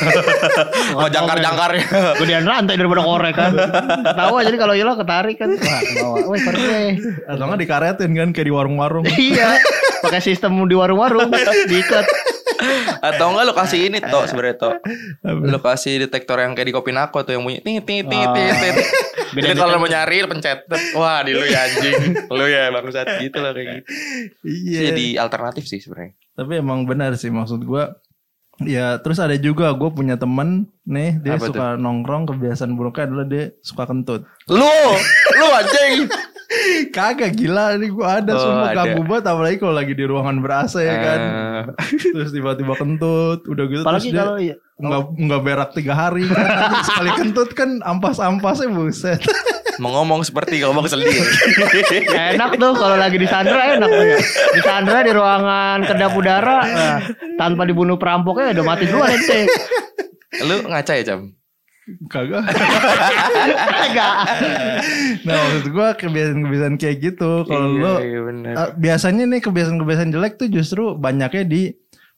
Oh 0.91 1.07
jangkar-jangkar 1.07 1.71
ya. 1.79 1.85
Gedean 2.19 2.43
rantai 2.43 2.75
daripada 2.75 3.01
korek 3.07 3.31
kan. 3.31 3.55
Tahu 4.03 4.33
aja 4.43 4.49
nih 4.51 4.59
kalau 4.59 4.75
hilang 4.75 4.99
ketarik 4.99 5.39
kan. 5.39 5.49
Wah, 5.55 5.79
ke 5.79 5.93
bawah. 6.03 6.23
Woi, 6.27 6.39
korek. 6.43 6.93
Atau 7.31 7.43
nggak 7.47 7.59
dikaretin 7.63 8.11
kan 8.11 8.29
kayak 8.35 8.47
di 8.47 8.53
warung-warung. 8.53 9.05
Iya. 9.31 9.55
Pakai 10.03 10.19
sistem 10.19 10.57
di 10.67 10.75
warung-warung 10.75 11.31
diikat. 11.69 12.05
Atau 13.01 13.33
enggak 13.33 13.45
lo 13.49 13.53
kasih 13.55 13.89
ini 13.89 13.97
toh 14.03 14.27
sebenarnya 14.27 14.55
toh. 14.59 14.73
Lo 15.23 15.57
kasih 15.63 16.05
detektor 16.05 16.37
yang 16.41 16.53
kayak 16.53 16.67
di 16.69 16.73
Kopinako 16.75 17.23
tuh 17.23 17.33
yang 17.37 17.43
bunyi 17.45 17.63
tit 17.63 17.85
tit 17.87 18.05
tit 18.05 18.53
tit. 18.59 18.75
Beda 19.31 19.51
Jadi 19.51 19.59
kalau 19.59 19.79
mau 19.79 19.87
nyari 19.87 20.17
pencet. 20.27 20.67
Wah, 20.95 21.23
di 21.23 21.31
lu 21.31 21.43
ya 21.47 21.59
anjing. 21.63 22.27
Lu 22.27 22.45
ya 22.47 22.67
bangsat 22.71 23.07
gitu 23.23 23.37
lah 23.39 23.51
kayak 23.55 23.81
gitu. 23.81 23.89
Iya. 24.43 24.79
Jadi 24.91 25.05
alternatif 25.15 25.63
sih 25.67 25.79
sebenarnya. 25.79 26.13
Tapi 26.35 26.53
emang 26.59 26.83
benar 26.83 27.15
sih 27.15 27.31
maksud 27.31 27.63
gua. 27.63 27.95
Ya 28.61 29.01
terus 29.01 29.17
ada 29.17 29.33
juga 29.41 29.73
gue 29.73 29.89
punya 29.89 30.21
temen 30.21 30.69
nih 30.85 31.17
dia 31.17 31.33
Apa 31.33 31.49
suka 31.49 31.67
nongkrong 31.81 32.29
kebiasaan 32.29 32.77
buruknya 32.77 33.09
adalah 33.09 33.25
dia 33.25 33.45
suka 33.65 33.89
kentut. 33.89 34.21
Lu, 34.51 34.77
lu 35.33 35.47
anjing. 35.49 36.05
Kagak 36.91 37.31
gila 37.35 37.75
nih 37.77 37.89
gue 37.91 38.05
ada 38.05 38.31
Oh, 38.33 38.39
semua 38.39 38.67
ganggu 38.73 39.01
banget 39.05 39.25
apalagi 39.29 39.57
kalau 39.59 39.73
lagi 39.75 39.93
di 39.93 40.05
ruangan 40.07 40.35
ber 40.39 40.51
AC 40.65 40.75
ya 40.81 40.95
kan. 40.97 41.19
Eh, 41.21 41.63
Terus 42.15 42.31
tiba-tiba 42.31 42.73
kentut 42.75 43.39
udah 43.45 43.65
gitu 43.69 43.83
Apalagi 43.83 44.09
terus 44.09 44.15
dia 44.15 44.23
kalau 44.23 44.37
iya. 44.39 44.55
nggak 44.81 45.01
nggak 45.17 45.41
berak 45.41 45.69
tiga 45.77 45.93
hari 45.93 46.25
kan. 46.27 46.45
Sekali 46.87 47.09
kentut 47.19 47.49
kan 47.53 47.69
ampas-ampasnya 47.83 48.69
buset. 48.71 49.21
mau 49.81 49.89
ngomong 49.97 50.21
seperti 50.21 50.61
ngomong 50.61 50.85
sendiri. 50.85 51.21
Ya, 52.13 52.37
enak 52.37 52.61
tuh 52.61 52.77
kalau 52.77 53.01
lagi 53.01 53.17
di 53.17 53.25
Sandra 53.25 53.77
enak 53.79 53.89
tuh 53.89 54.05
ya. 54.05 54.19
Di 54.53 54.61
Sandra 54.61 54.99
di 55.01 55.09
ruangan 55.09 55.77
kedap 55.87 56.13
udara 56.13 56.59
nah, 56.61 56.99
tanpa 57.39 57.65
dibunuh 57.65 57.97
perampoknya 57.97 58.53
udah 58.61 58.65
mati 58.67 58.85
duluan 58.85 59.09
ente. 59.09 59.49
lu 60.47 60.69
ngaca 60.69 60.93
ya, 60.95 61.03
Cam? 61.03 61.40
Kagak. 62.07 62.45
Enggak. 63.89 64.13
Nah 65.25 65.33
maksud 65.35 65.65
gue 65.67 65.87
kebiasaan-kebiasaan 65.97 66.75
kayak 66.77 66.97
gitu. 67.01 67.31
Kalau 67.43 67.67
Iya, 67.67 67.81
lo 67.81 67.93
iya 67.99 68.19
bener. 68.21 68.53
Uh, 68.53 68.69
biasanya 68.77 69.23
nih 69.25 69.41
kebiasaan-kebiasaan 69.41 70.11
jelek 70.11 70.33
tuh 70.37 70.47
justru 70.47 70.93
banyaknya 70.93 71.43
di 71.43 71.61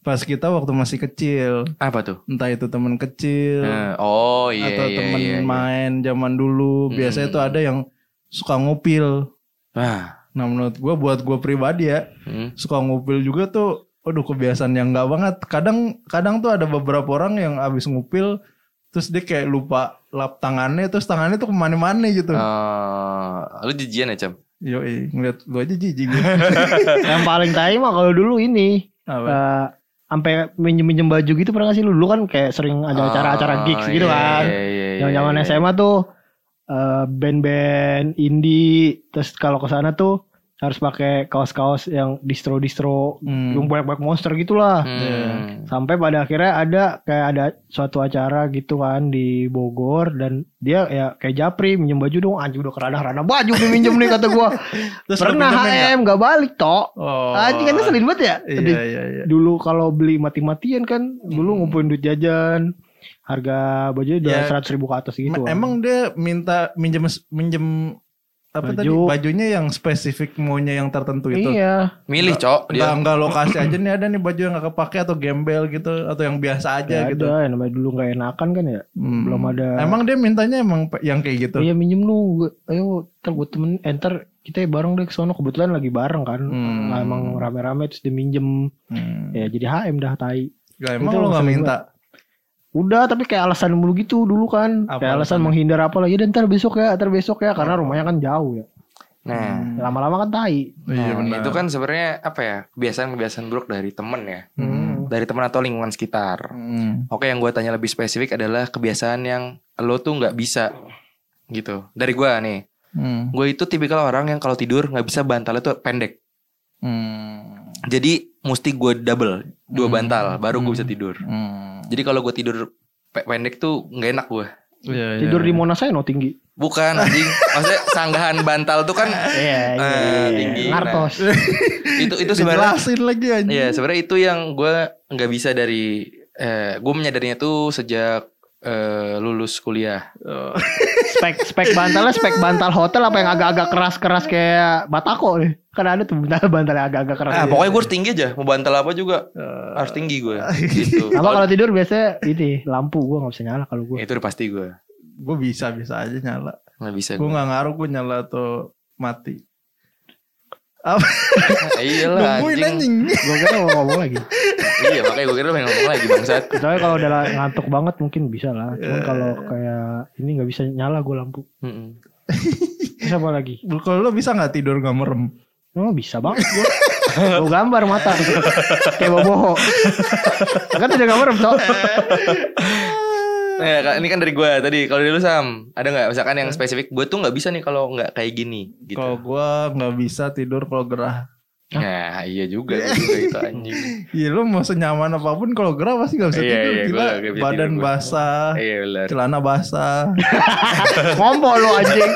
pas 0.03 0.19
kita 0.19 0.51
waktu 0.51 0.71
masih 0.71 0.99
kecil. 0.99 1.53
Apa 1.79 2.03
tuh? 2.03 2.17
Entah 2.27 2.51
itu 2.51 2.67
temen 2.67 2.99
kecil 2.99 3.63
Eh, 3.63 3.93
oh 3.97 4.51
iya 4.51 4.67
atau 4.69 4.85
iya 4.85 4.97
temen 4.99 5.19
iya. 5.19 5.33
iya. 5.33 5.41
main 5.41 5.91
zaman 6.01 6.35
dulu. 6.35 6.91
Biasanya 6.91 7.31
Hmm. 7.31 7.35
tuh 7.35 7.41
ada 7.41 7.59
yang 7.59 7.77
suka 8.27 8.59
ngupil. 8.59 9.31
Ah, 9.71 10.27
Nah 10.33 10.43
menurut 10.43 10.75
gua 10.75 10.97
buat 10.97 11.21
gua 11.21 11.37
pribadi 11.37 11.87
ya 11.87 12.09
hmm. 12.25 12.59
suka 12.59 12.77
ngupil 12.77 13.23
juga 13.23 13.47
tuh. 13.47 13.87
Waduh 14.03 14.27
kebiasaan 14.27 14.75
yang 14.75 14.91
nggak 14.91 15.07
banget. 15.07 15.35
Kadang 15.47 16.03
kadang 16.03 16.43
tuh 16.43 16.51
ada 16.51 16.67
beberapa 16.67 17.07
orang 17.07 17.39
yang 17.39 17.55
abis 17.55 17.87
ngupil 17.87 18.43
terus 18.93 19.09
dia 19.09 19.25
kayak 19.25 19.49
lupa 19.49 19.97
lap 20.13 20.37
tangannya 20.37 20.85
terus 20.85 21.03
tangannya 21.03 21.35
tuh 21.35 21.49
ke 21.49 21.55
mana-mana 21.55 22.05
gitu. 22.07 22.29
Eh, 22.31 23.37
lu 23.65 23.73
jijian 23.73 24.13
ya, 24.13 24.17
Cam? 24.17 24.33
Yoi 24.61 25.11
ngeliat 25.11 25.43
lu 25.43 25.57
aja 25.59 25.75
jijik. 25.75 26.07
Yang 27.11 27.21
paling 27.27 27.51
tai 27.51 27.75
mah 27.75 27.91
kalau 27.91 28.15
dulu 28.15 28.39
ini 28.39 28.87
Apa? 29.03 29.27
eh, 29.27 29.65
sampai 30.07 30.31
minjem-minjem 30.55 31.09
baju 31.09 31.31
gitu 31.33 31.49
pernah 31.49 31.67
gak 31.67 31.75
sih 31.75 31.83
lu 31.83 31.91
dulu 31.91 32.05
kan 32.07 32.21
kayak 32.29 32.53
sering 32.53 32.85
ada 32.85 33.11
acara-acara 33.11 33.53
Oh, 33.53 33.65
gigs 33.67 33.89
gitu 33.89 34.07
iya, 34.07 34.13
kan. 34.13 34.43
Iya, 34.47 34.61
iya, 34.63 34.69
iya, 34.71 34.99
Zaman-zaman 35.03 35.33
iya. 35.35 35.43
SMA 35.43 35.71
tuh 35.75 35.95
eh, 36.69 37.03
band-band 37.11 38.07
indie 38.15 39.03
terus 39.11 39.35
kalau 39.35 39.59
ke 39.59 39.67
sana 39.67 39.91
tuh 39.91 40.23
harus 40.63 40.79
pakai 40.79 41.27
kaos-kaos 41.27 41.85
yang 41.85 42.23
distro-distro 42.23 43.19
Hmm. 43.19 43.51
yang 43.51 43.67
banyak-banyak 43.67 43.99
monster 43.99 44.31
gitulah. 44.33 44.79
Hmm. 44.79 45.67
Sampai 45.67 45.95
pada 45.95 46.23
akhirnya 46.23 46.55
ada 46.55 46.83
kayak 47.01 47.25
ada 47.29 47.43
suatu 47.67 47.99
acara 47.99 48.47
gitu 48.47 48.79
kan 48.79 49.11
di 49.11 49.45
Bogor 49.45 50.15
dan 50.15 50.47
dia 50.57 50.87
ya 50.87 51.05
kayak 51.13 51.35
Japri 51.35 51.75
minjem 51.75 51.99
baju 51.99 52.17
dong 52.17 52.37
anjing 52.39 52.63
udah 52.63 52.71
kerana-kerana 52.71 53.21
baju 53.21 53.51
nih 53.51 53.69
minjem 53.69 53.99
nih 53.99 54.07
kata 54.07 54.27
gua. 54.27 54.55
Terus 55.11 55.19
Pernah? 55.19 55.51
HM 55.51 55.99
gak 56.01 56.17
balik 56.17 56.53
tok. 56.55 56.95
Oh. 56.95 57.35
Anjing 57.35 57.67
kan 57.67 57.83
selin 57.83 58.05
banget 58.07 58.19
ya. 58.21 58.35
Iya 58.45 58.57
Tadi 58.57 58.71
iya 58.71 59.01
iya. 59.03 59.23
Dulu 59.27 59.59
kalau 59.59 59.91
beli 59.91 60.15
mati-matian 60.15 60.87
kan 60.87 61.19
dulu 61.19 61.51
Hmm. 61.51 61.59
ngumpulin 61.67 61.91
duit 61.91 61.99
jajan. 61.99 62.71
Harga 63.23 63.91
bajunya 63.91 64.19
udah 64.19 64.31
Ya, 64.31 64.47
seratus 64.47 64.71
ribu 64.71 64.87
ke 64.87 64.95
atas 64.95 65.15
gitu. 65.15 65.31
Kan. 65.31 65.47
Emang 65.47 65.79
dia 65.79 66.11
minta 66.15 66.71
minjem 66.75 67.03
minjem 67.27 67.95
apa 68.53 68.69
Baju. 68.69 68.77
tadi 68.77 68.89
bajunya 69.09 69.45
yang 69.57 69.65
spesifik 69.73 70.37
maunya 70.37 70.77
yang 70.77 70.93
tertentu 70.93 71.33
itu. 71.33 71.49
Iya. 71.49 71.97
Milih, 72.05 72.37
Cok. 72.37 72.69
Enggak 72.69 72.85
Dia. 72.85 72.97
enggak 73.01 73.17
lokasi 73.17 73.55
aja 73.57 73.75
nih 73.75 73.91
ada 73.97 74.05
nih 74.05 74.21
baju 74.21 74.37
yang 74.37 74.53
nggak 74.53 74.67
kepake 74.69 74.97
atau 75.01 75.15
gembel 75.17 75.63
gitu 75.67 75.89
atau 76.05 76.21
yang 76.21 76.37
biasa 76.37 76.85
aja 76.85 77.09
Gak 77.09 77.17
gitu. 77.17 77.25
ada 77.25 77.49
yang 77.49 77.51
namanya 77.57 77.71
dulu 77.73 77.87
gak 77.97 78.09
enakan 78.13 78.49
kan 78.53 78.65
ya. 78.69 78.81
Hmm. 78.93 79.21
Belum 79.25 79.41
ada. 79.49 79.67
Emang 79.81 80.05
dia 80.05 80.13
mintanya 80.13 80.57
emang 80.61 80.81
yang 81.01 81.19
kayak 81.19 81.49
gitu. 81.49 81.57
Iya 81.59 81.73
minjem 81.73 82.05
lu. 82.05 82.45
Ayo 82.69 83.09
ntar 83.19 83.33
gue 83.33 83.47
temen 83.49 83.81
enter 83.81 84.13
kita 84.45 84.69
bareng 84.69 85.01
deh 85.01 85.07
ke 85.07 85.15
sono 85.17 85.33
kebetulan 85.33 85.73
lagi 85.73 85.89
bareng 85.89 86.21
kan. 86.21 86.41
Hmm. 86.45 86.93
Emang 86.93 87.33
rame-rame 87.35 87.89
terus 87.89 88.05
dia 88.05 88.13
minjem 88.13 88.69
Hmm. 88.85 89.33
ya 89.33 89.49
jadi 89.49 89.65
HM 89.89 89.97
dah 89.97 90.13
tai. 90.13 90.53
Gak, 90.77 91.01
emang 91.01 91.09
Itu 91.09 91.17
lo 91.17 91.27
nggak 91.33 91.41
sering 91.41 91.57
minta. 91.57 91.75
Udah 92.73 93.05
tapi 93.05 93.23
kayak 93.23 93.47
alasan 93.47 93.77
mulu 93.77 93.93
gitu 93.93 94.25
dulu 94.25 94.49
kan. 94.49 94.89
Apa 94.89 94.97
kayak 94.99 95.13
alasan 95.21 95.39
menghindar 95.45 95.79
apa 95.79 96.01
lagi 96.01 96.17
dan 96.17 96.33
ntar 96.33 96.49
besok 96.49 96.81
ya, 96.81 96.97
ntar 96.97 97.07
besok 97.07 97.45
ya 97.45 97.53
karena 97.53 97.77
rumahnya 97.77 98.03
kan 98.09 98.17
jauh 98.17 98.51
ya. 98.57 98.65
Nah, 99.23 99.79
Lama-lama 99.79 100.27
kan 100.27 100.29
tai. 100.35 100.75
Iya 100.83 101.15
nah, 101.15 101.15
benar. 101.23 101.37
itu 101.39 101.49
kan 101.53 101.65
sebenarnya 101.71 102.19
apa 102.19 102.41
ya? 102.43 102.57
Kebiasaan-kebiasaan 102.75 103.45
buruk 103.47 103.71
dari 103.71 103.95
temen 103.95 104.21
ya. 104.27 104.41
Hmm. 104.59 105.07
Dari 105.07 105.23
teman 105.23 105.47
atau 105.47 105.63
lingkungan 105.63 105.93
sekitar. 105.93 106.51
Hmm. 106.51 107.07
Oke, 107.07 107.31
yang 107.31 107.39
gue 107.39 107.53
tanya 107.55 107.71
lebih 107.71 107.87
spesifik 107.87 108.35
adalah 108.35 108.67
kebiasaan 108.67 109.21
yang 109.23 109.43
lo 109.79 109.95
tuh 109.97 110.19
nggak 110.19 110.35
bisa 110.35 110.75
gitu. 111.47 111.87
Dari 111.95 112.11
gue 112.11 112.31
nih, 112.41 112.59
Hmm. 112.93 113.31
gue 113.31 113.45
itu 113.47 113.63
tipikal 113.63 114.05
orang 114.05 114.27
yang 114.27 114.37
kalau 114.37 114.53
tidur 114.53 114.85
nggak 114.85 115.07
bisa 115.07 115.23
bantalnya 115.23 115.63
tuh 115.63 115.79
pendek. 115.79 116.19
Hmm. 116.83 117.62
Jadi 117.83 118.13
mesti 118.39 118.69
gue 118.71 118.93
double 118.97 119.33
dua 119.65 119.87
Hmm. 119.87 119.95
bantal 119.95 120.25
baru 120.37 120.59
gue 120.59 120.65
Hmm. 120.65 120.75
bisa 120.75 120.85
tidur. 120.85 121.15
Hmm. 121.17 121.83
Jadi 121.83 122.01
kalau 122.01 122.19
gue 122.19 122.33
tidur 122.33 122.55
pe- 123.09 123.23
pendek 123.23 123.57
tuh 123.57 123.87
nggak 123.87 124.11
enak 124.11 124.27
gue. 124.27 124.47
Iya, 124.83 125.15
iya, 125.15 125.21
Tidur 125.21 125.39
di 125.39 125.47
iya. 125.47 125.57
Monas 125.57 125.77
saya 125.77 125.89
no 125.89 126.03
tinggi. 126.03 126.35
Bukan 126.53 126.93
anjing. 126.97 127.23
Maksudnya 127.23 127.81
sanggahan 127.89 128.37
bantal 128.41 128.83
tuh 128.83 128.93
kan 128.93 129.07
Iya, 129.33 129.79
eh, 129.79 130.27
tinggi. 130.33 130.65
Nah, 130.67 130.71
Ngartos. 130.75 131.13
itu 132.03 132.15
itu 132.17 132.31
sebenarnya 132.33 132.75
lagi 132.99 133.27
aja. 133.29 133.47
Iya 133.47 133.67
sebenarnya 133.71 134.01
itu 134.01 134.15
yang 134.17 134.53
gue 134.53 134.73
nggak 135.07 135.29
bisa 135.29 135.51
dari 135.51 136.03
eh, 136.33 136.75
gue 136.77 136.93
menyadarinya 136.93 137.37
tuh 137.37 137.69
sejak 137.69 138.27
eh, 138.59 139.15
lulus 139.19 139.55
kuliah. 139.57 140.11
spek 141.13 141.35
spek 141.43 141.69
bantalnya 141.71 142.11
spek 142.11 142.35
bantal 142.37 142.69
hotel 142.69 143.01
apa 143.01 143.17
yang 143.17 143.29
agak-agak 143.29 143.67
keras-keras 143.69 144.25
kayak 144.25 144.87
batako 144.87 145.37
nih. 145.37 145.53
Kan 145.69 145.85
ada 145.85 146.03
tuh 146.03 146.17
bantal 146.17 146.45
bantal 146.47 146.73
yang 146.73 146.87
agak-agak 146.87 147.17
keras. 147.17 147.33
Ah 147.33 147.45
pokoknya 147.45 147.69
gue 147.69 147.79
harus 147.79 147.91
tinggi 147.91 148.09
aja. 148.11 148.27
Mau 148.33 148.43
bantal 148.43 148.73
apa 148.73 148.91
juga 148.91 149.17
Eh, 149.31 149.69
harus 149.75 149.91
tinggi 149.91 150.17
gue. 150.19 150.37
gitu. 150.75 151.09
Apa 151.11 151.29
kalau 151.31 151.47
tidur 151.47 151.69
biasanya 151.69 152.21
ini 152.23 152.61
lampu 152.63 152.99
gua 152.99 153.21
nggak 153.21 153.33
bisa 153.33 153.43
nyala 153.43 153.63
kalau 153.65 153.83
gua. 153.83 153.97
itu 153.97 154.11
udah 154.11 154.23
pasti 154.23 154.43
gue 154.47 154.67
gue 155.13 155.35
bisa 155.37 155.69
bisa 155.71 155.93
aja 155.99 156.17
nyala. 156.17 156.53
nggak 156.75 156.93
bisa. 156.93 157.11
Gue 157.15 157.21
Gue. 157.21 157.31
nggak 157.31 157.47
ngaruh 157.47 157.73
gue 157.75 157.87
nyala 157.87 158.15
atau 158.21 158.47
mati. 158.95 159.35
Iya 161.79 162.07
lah 162.11 162.19
Nungguin 162.43 162.59
anjing. 162.59 162.95
anjing. 163.07 163.23
Gua 163.23 163.35
kira 163.39 163.55
mau 163.55 163.69
ngomong 163.73 163.99
lagi. 164.03 164.17
iya 164.83 165.01
makanya 165.01 165.25
gue 165.25 165.37
kira 165.37 165.49
pengen 165.49 165.67
ngomong 165.67 165.89
lagi 165.89 166.05
bangsat. 166.05 166.43
Soalnya 166.53 166.79
kalau 166.79 166.95
udah 166.97 167.09
ngantuk 167.31 167.67
banget 167.67 167.95
mungkin 167.97 168.21
bisa 168.27 168.49
lah. 168.51 168.75
Cuman 168.75 168.99
Eh. 168.99 169.03
kalau 169.03 169.29
kayak 169.47 169.83
ini 170.17 170.29
nggak 170.35 170.49
bisa 170.49 170.61
nyala 170.65 170.99
gua 170.99 171.23
lampu. 171.23 171.47
Terus 172.99 173.13
apa 173.13 173.29
lagi? 173.31 173.59
Kalau 173.83 173.99
lo 173.99 174.11
bisa 174.11 174.31
nggak 174.31 174.51
tidur 174.51 174.79
nggak 174.79 174.95
merem? 174.95 175.31
Oh 175.73 175.89
bisa 175.89 176.19
banget 176.19 176.43
gua. 176.45 176.67
Gue 177.13 177.47
gambar 177.47 177.83
mata. 177.85 178.11
Kayak 178.95 179.11
boboho. 179.11 179.53
Kan 180.79 180.89
tidak 180.89 181.07
gambar, 181.09 181.27
Cok. 181.31 181.57
Nah, 183.53 183.79
Kak, 183.81 183.95
ini 183.97 184.07
kan 184.07 184.17
dari 184.17 184.31
gue 184.31 184.51
tadi. 184.59 184.79
Kalau 184.85 184.99
dari 184.99 185.09
lu 185.09 185.19
Sam, 185.19 185.45
ada 185.71 185.85
nggak 185.85 186.09
misalkan 186.09 186.35
yang 186.35 186.49
spesifik? 186.49 186.89
Gue 186.89 187.05
tuh 187.05 187.19
nggak 187.19 187.31
bisa 187.31 187.47
nih 187.47 187.61
kalau 187.61 187.91
nggak 187.91 188.11
kayak 188.11 188.33
gini, 188.33 188.73
gitu. 188.81 188.97
Kalau 188.97 189.15
gua 189.15 189.69
nggak 189.69 189.93
bisa 189.95 190.29
tidur 190.29 190.65
kalau 190.65 190.83
gerah. 190.83 191.29
Nah, 191.69 192.21
iya 192.23 192.45
juga, 192.45 192.77
juga 192.85 193.17
itu 193.19 193.33
anjing. 193.35 193.77
Iya 194.09 194.27
lu 194.29 194.45
mau 194.45 194.61
senyaman 194.61 195.09
apa 195.11 195.33
pun 195.33 195.49
kalau 195.51 195.73
gerah 195.73 195.97
pasti 195.97 196.15
gak 196.15 196.29
bisa 196.29 196.41
Iya, 196.41 196.53
tidur. 196.53 196.69
iya, 196.71 196.83
Gila, 196.85 197.01
gua 197.01 197.31
bisa 197.31 197.41
badan 197.41 197.57
tidur, 197.57 197.69
gua. 197.73 197.83
basah, 197.83 198.45
Iya 198.53 198.75
celana 199.09 199.39
basah. 199.41 199.97
Ngompo 201.17 201.49
lu 201.51 201.69
anjing. 201.73 202.11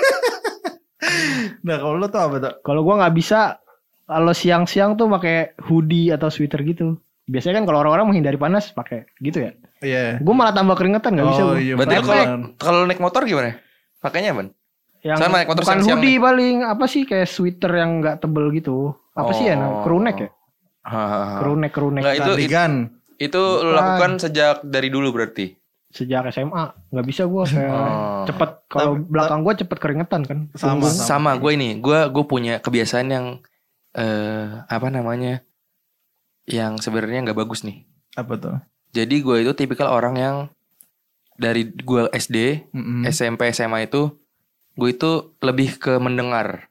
nah 1.62 1.76
kalau 1.78 1.95
lu 1.95 2.08
tuh 2.08 2.21
apa 2.21 2.36
tuh? 2.38 2.54
Kalau 2.62 2.82
gua 2.82 2.95
nggak 3.02 3.15
bisa 3.15 3.58
kalau 4.06 4.32
siang-siang 4.32 4.93
tuh 4.93 5.10
pakai 5.10 5.58
hoodie 5.65 6.10
atau 6.10 6.30
sweater 6.30 6.62
gitu. 6.62 6.95
Biasanya 7.26 7.60
kan 7.60 7.65
kalau 7.65 7.82
orang-orang 7.82 8.08
menghindari 8.08 8.38
panas 8.38 8.69
pakai 8.71 9.10
gitu 9.19 9.41
ya. 9.41 9.52
Iya. 9.80 10.18
Gue 10.18 10.34
malah 10.34 10.52
tambah 10.52 10.74
keringetan 10.74 11.12
nggak 11.13 11.28
bisa 11.28 11.44
Oh 11.44 11.48
gua. 11.52 11.58
iya. 11.58 11.74
Berarti 11.74 11.96
kalau 12.00 12.24
kalau 12.58 12.80
naik 12.84 12.98
motor 12.98 13.22
gimana? 13.24 13.58
Pakainya 13.98 14.32
apa? 14.32 14.50
Yang 15.06 15.18
Sama 15.20 15.36
naik 15.38 15.48
motor 15.48 15.62
bukan 15.62 15.70
siang-siang 15.78 16.00
hoodie 16.00 16.18
paling 16.18 16.56
apa 16.62 16.86
sih 16.86 17.02
kayak 17.04 17.28
sweater 17.28 17.72
yang 17.72 17.92
nggak 18.00 18.16
tebel 18.20 18.50
gitu. 18.52 18.78
Apa 19.13 19.32
sih 19.32 19.46
ya? 19.46 19.56
Oh. 19.56 19.82
Crew 19.82 20.02
neck 20.02 20.18
ya? 20.18 20.30
Hahaha. 20.82 21.38
Crew 21.40 21.56
neck, 21.56 21.72
crew 21.72 21.90
neck. 21.90 22.02
Nggak, 22.02 22.16
itu, 22.18 22.32
itu, 22.40 22.58
itu 23.20 23.42
lu 23.42 23.68
Bukan. 23.68 23.76
lakukan 23.76 24.12
sejak 24.18 24.56
dari 24.63 24.90
dulu 24.90 25.10
berarti. 25.12 25.54
Sejak 25.88 26.28
SMA 26.30 26.63
nggak 26.92 27.06
bisa 27.06 27.24
gue 27.26 27.44
kayak 27.44 27.72
Oh. 27.72 28.26
cepet 28.26 28.50
kalau 28.68 29.00
belakang 29.00 29.42
gue 29.42 29.54
cepet 29.58 29.78
keringetan 29.78 30.22
kan. 30.26 30.40
Sama, 30.54 30.72
Punggung. 30.78 30.94
Sama 30.94 31.32
gue 31.36 31.52
ini, 31.54 31.70
gue 31.78 32.00
gue 32.08 32.24
punya 32.24 32.58
kebiasaan 32.58 33.08
yang 33.08 33.26
eh 33.94 34.48
apa 34.63 34.88
namanya? 34.90 35.42
Yang 36.48 36.82
sebenarnya 36.82 37.28
nggak 37.28 37.38
bagus 37.38 37.62
nih. 37.62 37.84
Apa 38.16 38.34
tuh? 38.36 38.58
Jadi 38.97 39.21
gue 39.21 39.45
itu 39.45 39.53
tipikal 39.53 39.93
orang 39.93 40.15
yang 40.17 40.36
dari 41.38 41.69
gue 41.69 42.10
SD, 42.10 42.65
Mm-mm. 42.73 43.05
SMP, 43.05 43.53
SMA 43.53 43.86
itu 43.86 44.10
gue 44.73 44.89
itu 44.89 45.38
lebih 45.39 45.77
ke 45.77 46.01
mendengar. 46.01 46.69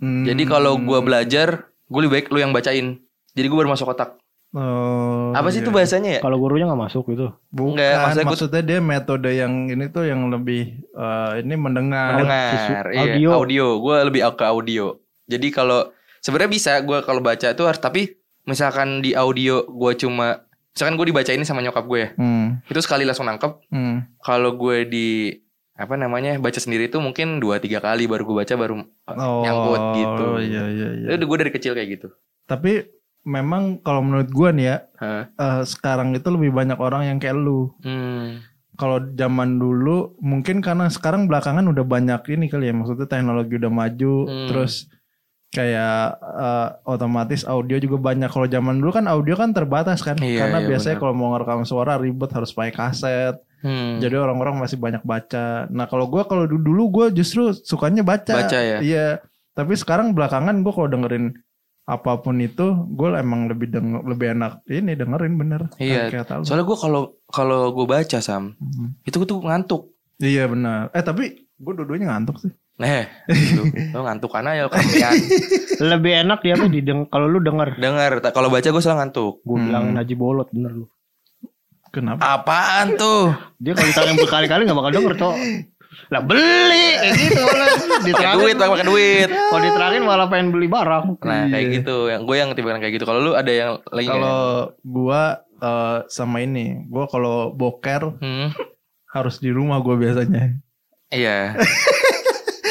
Hmm. 0.00 0.24
Jadi 0.24 0.48
kalau 0.48 0.80
gue 0.80 0.98
belajar, 1.04 1.68
gue 1.68 2.00
lebih 2.00 2.14
baik 2.16 2.32
lu 2.32 2.40
yang 2.40 2.56
bacain. 2.56 2.96
Jadi 3.36 3.46
gue 3.46 3.58
baru 3.58 3.68
masuk 3.68 3.92
otak. 3.92 4.16
Oh, 4.48 5.36
Apa 5.36 5.52
sih 5.52 5.60
iya. 5.60 5.68
itu 5.68 5.70
bahasanya 5.76 6.10
ya? 6.18 6.20
Kalau 6.24 6.40
gurunya 6.40 6.64
nggak 6.64 6.82
masuk 6.88 7.04
gitu. 7.12 7.36
Bukan, 7.52 7.76
Enggak, 7.76 8.00
maksudnya 8.00 8.26
maksudnya, 8.32 8.62
dia 8.64 8.78
metode 8.80 9.28
yang 9.36 9.68
ini 9.68 9.92
tuh 9.92 10.08
yang 10.08 10.24
lebih 10.32 10.88
eh, 10.88 11.30
ini 11.44 11.54
mendengar. 11.60 12.16
Mendengar, 12.16 12.52
visu- 12.56 12.96
iya. 12.96 13.00
audio. 13.04 13.28
audio. 13.36 13.66
Gue 13.76 13.96
lebih 14.08 14.20
ke 14.32 14.44
audio. 14.48 14.96
Jadi 15.28 15.52
kalau 15.52 15.92
sebenarnya 16.24 16.48
bisa 16.48 16.72
gue 16.80 16.98
kalau 17.04 17.20
baca 17.20 17.52
itu 17.52 17.62
harus 17.68 17.76
tapi 17.76 18.16
misalkan 18.48 19.04
di 19.04 19.12
audio 19.12 19.68
gue 19.68 19.92
cuma 20.00 20.47
misalkan 20.78 20.94
gue 20.94 21.10
dibacain 21.10 21.42
sama 21.42 21.58
nyokap 21.58 21.82
gue 21.84 21.98
ya, 21.98 22.08
Hmm. 22.14 22.62
itu 22.64 22.78
sekali 22.78 23.02
langsung 23.02 23.26
nangkep. 23.26 23.66
Hmm. 23.66 24.06
Kalau 24.22 24.54
gue 24.54 24.86
di 24.86 25.08
apa 25.74 25.94
namanya 25.94 26.38
baca 26.38 26.54
sendiri 26.54 26.86
itu 26.86 26.98
mungkin 26.98 27.38
dua 27.38 27.58
tiga 27.58 27.78
kali 27.78 28.06
baru 28.06 28.22
gue 28.22 28.36
baca 28.38 28.54
baru 28.54 28.86
Oh, 29.10 29.42
nyangkut 29.42 29.82
gitu. 29.94 30.24
Iya 30.38 30.64
iya 30.70 30.88
iya. 30.94 31.06
Itu 31.12 31.26
gue 31.26 31.36
dari 31.36 31.50
kecil 31.50 31.74
kayak 31.74 31.98
gitu. 31.98 32.08
Tapi 32.46 32.86
memang 33.22 33.82
kalau 33.82 34.00
menurut 34.00 34.30
gua 34.30 34.54
nih 34.54 34.64
ya, 34.64 34.76
Hah? 34.96 35.24
eh, 35.28 35.62
sekarang 35.66 36.14
itu 36.14 36.30
lebih 36.30 36.54
banyak 36.54 36.78
orang 36.78 37.04
yang 37.04 37.18
kayak 37.18 37.34
lu. 37.34 37.74
Hmm. 37.82 38.40
Kalau 38.74 39.02
zaman 39.12 39.58
dulu 39.58 40.14
mungkin 40.22 40.62
karena 40.62 40.86
sekarang 40.86 41.26
belakangan 41.26 41.66
udah 41.66 41.82
banyak 41.82 42.22
ini 42.30 42.46
kali 42.46 42.70
ya, 42.70 42.74
maksudnya 42.74 43.04
teknologi 43.04 43.58
udah 43.58 43.68
maju, 43.68 44.14
Hmm. 44.24 44.46
terus 44.46 44.86
kayak 45.48 45.98
eh, 46.20 46.68
otomatis 46.84 47.42
audio 47.42 47.76
juga 47.76 47.96
banyak. 47.98 48.28
Kalau 48.28 48.46
zaman 48.46 48.78
dulu 48.78 48.92
kan 48.92 49.06
audio 49.06 49.34
kan 49.34 49.50
terbatas 49.50 50.00
kan, 50.00 50.16
Iya, 50.16 50.44
karena 50.44 50.58
iya, 50.60 50.68
biasanya 50.68 50.96
kalau 50.96 51.12
mau 51.12 51.32
ngerekam 51.32 51.64
suara 51.64 51.96
ribet 51.96 52.30
harus 52.30 52.50
pakai 52.50 52.70
kaset. 52.70 53.34
Hmm. 53.58 53.98
Jadi 53.98 54.14
orang-orang 54.14 54.54
masih 54.56 54.78
banyak 54.78 55.02
baca. 55.02 55.66
Nah 55.68 55.84
kalau 55.84 56.06
gua 56.06 56.22
kalau 56.22 56.46
du- 56.46 56.62
dulu 56.62 56.82
gue 56.92 57.06
justru 57.16 57.50
sukanya 57.52 58.00
baca. 58.02 58.30
Baca 58.36 58.54
ya? 58.54 58.78
Iya. 58.78 59.08
Tapi 59.50 59.74
sekarang 59.74 60.14
belakangan 60.14 60.62
gue 60.62 60.70
kalau 60.70 60.86
dengerin 60.86 61.34
apa 61.82 62.20
pun 62.20 62.38
itu, 62.38 62.62
gue 62.86 63.08
emang 63.16 63.48
lebih 63.48 63.72
denger, 63.72 64.04
lebih 64.04 64.26
enak 64.30 64.62
ini 64.68 64.92
dengerin 64.94 65.34
bener. 65.34 65.60
Iya. 65.74 66.12
Tahu. 66.22 66.46
Soalnya 66.46 66.62
gue 66.62 66.78
kalau 66.78 67.02
kalau 67.26 67.72
gue 67.72 67.82
baca 67.82 68.18
sam, 68.20 68.54
Hmm. 68.54 68.94
itu 69.02 69.16
gue 69.16 69.26
tuh 69.26 69.40
ngantuk. 69.40 69.90
Iya 70.18 70.46
benar. 70.46 70.92
Eh 70.92 71.02
tapi 71.02 71.24
gue 71.50 71.72
dua-duanya 71.74 72.14
ngantuk 72.14 72.38
sih. 72.38 72.52
Nah, 72.78 73.10
gitu. 73.26 73.62
lo 73.94 74.00
ngantuk 74.02 74.30
karena 74.30 74.54
ya. 74.54 74.64
Lebih 75.78 76.12
enak 76.22 76.38
dia 76.40 76.54
apa 76.54 76.66
dideng 76.66 77.06
kalau 77.06 77.26
lu 77.26 77.38
denger. 77.38 77.74
Dengar, 77.74 78.18
ta- 78.18 78.30
kalau 78.30 78.48
baca 78.48 78.62
gue 78.64 78.78
selalu 78.78 78.98
ngantuk. 79.02 79.34
Gue 79.42 79.56
Hmm. 79.56 79.66
bilangin 79.66 79.94
Haji 79.94 80.14
Bolot 80.14 80.48
bener 80.48 80.72
lu. 80.74 80.86
Kenapa? 81.88 82.20
Apaan 82.36 82.94
tuh? 82.94 83.34
Dia 83.56 83.72
kalau 83.72 83.88
ditanya 83.88 84.14
berkali-kali 84.14 84.62
gak 84.62 84.76
bakal 84.76 84.92
denger 84.92 85.14
cok. 85.16 85.36
Lah 86.08 86.22
beli 86.22 86.88
kayak 86.94 87.14
gitu 87.18 87.42
lah. 87.42 87.68
Pakai 87.98 88.04
Diterangin. 88.06 88.38
duit, 88.38 88.56
pakai 88.56 88.86
duit. 88.86 89.28
Kalau 89.28 89.60
diterangin 89.60 90.02
malah 90.04 90.26
pengen 90.26 90.48
beli 90.48 90.68
barang. 90.68 91.18
Nah, 91.18 91.44
kayak 91.48 91.64
Iya. 91.64 91.74
gitu. 91.74 91.96
Yang 92.06 92.22
gue 92.22 92.36
yang 92.36 92.48
tipe 92.52 92.68
kayak 92.68 92.92
gitu. 92.92 93.04
Kalau 93.04 93.20
lu 93.20 93.32
ada 93.34 93.50
yang 93.50 93.72
lagi? 93.88 94.06
Kalau 94.06 94.40
gua 94.80 95.22
eh, 95.58 95.98
sama 96.06 96.38
ini, 96.38 96.86
gua 96.86 97.04
kalau 97.04 97.50
boker 97.50 98.14
Hmm, 98.16 98.54
harus 99.10 99.42
di 99.42 99.50
rumah 99.50 99.80
gue 99.80 99.96
biasanya. 99.96 100.54
iya. 101.10 101.56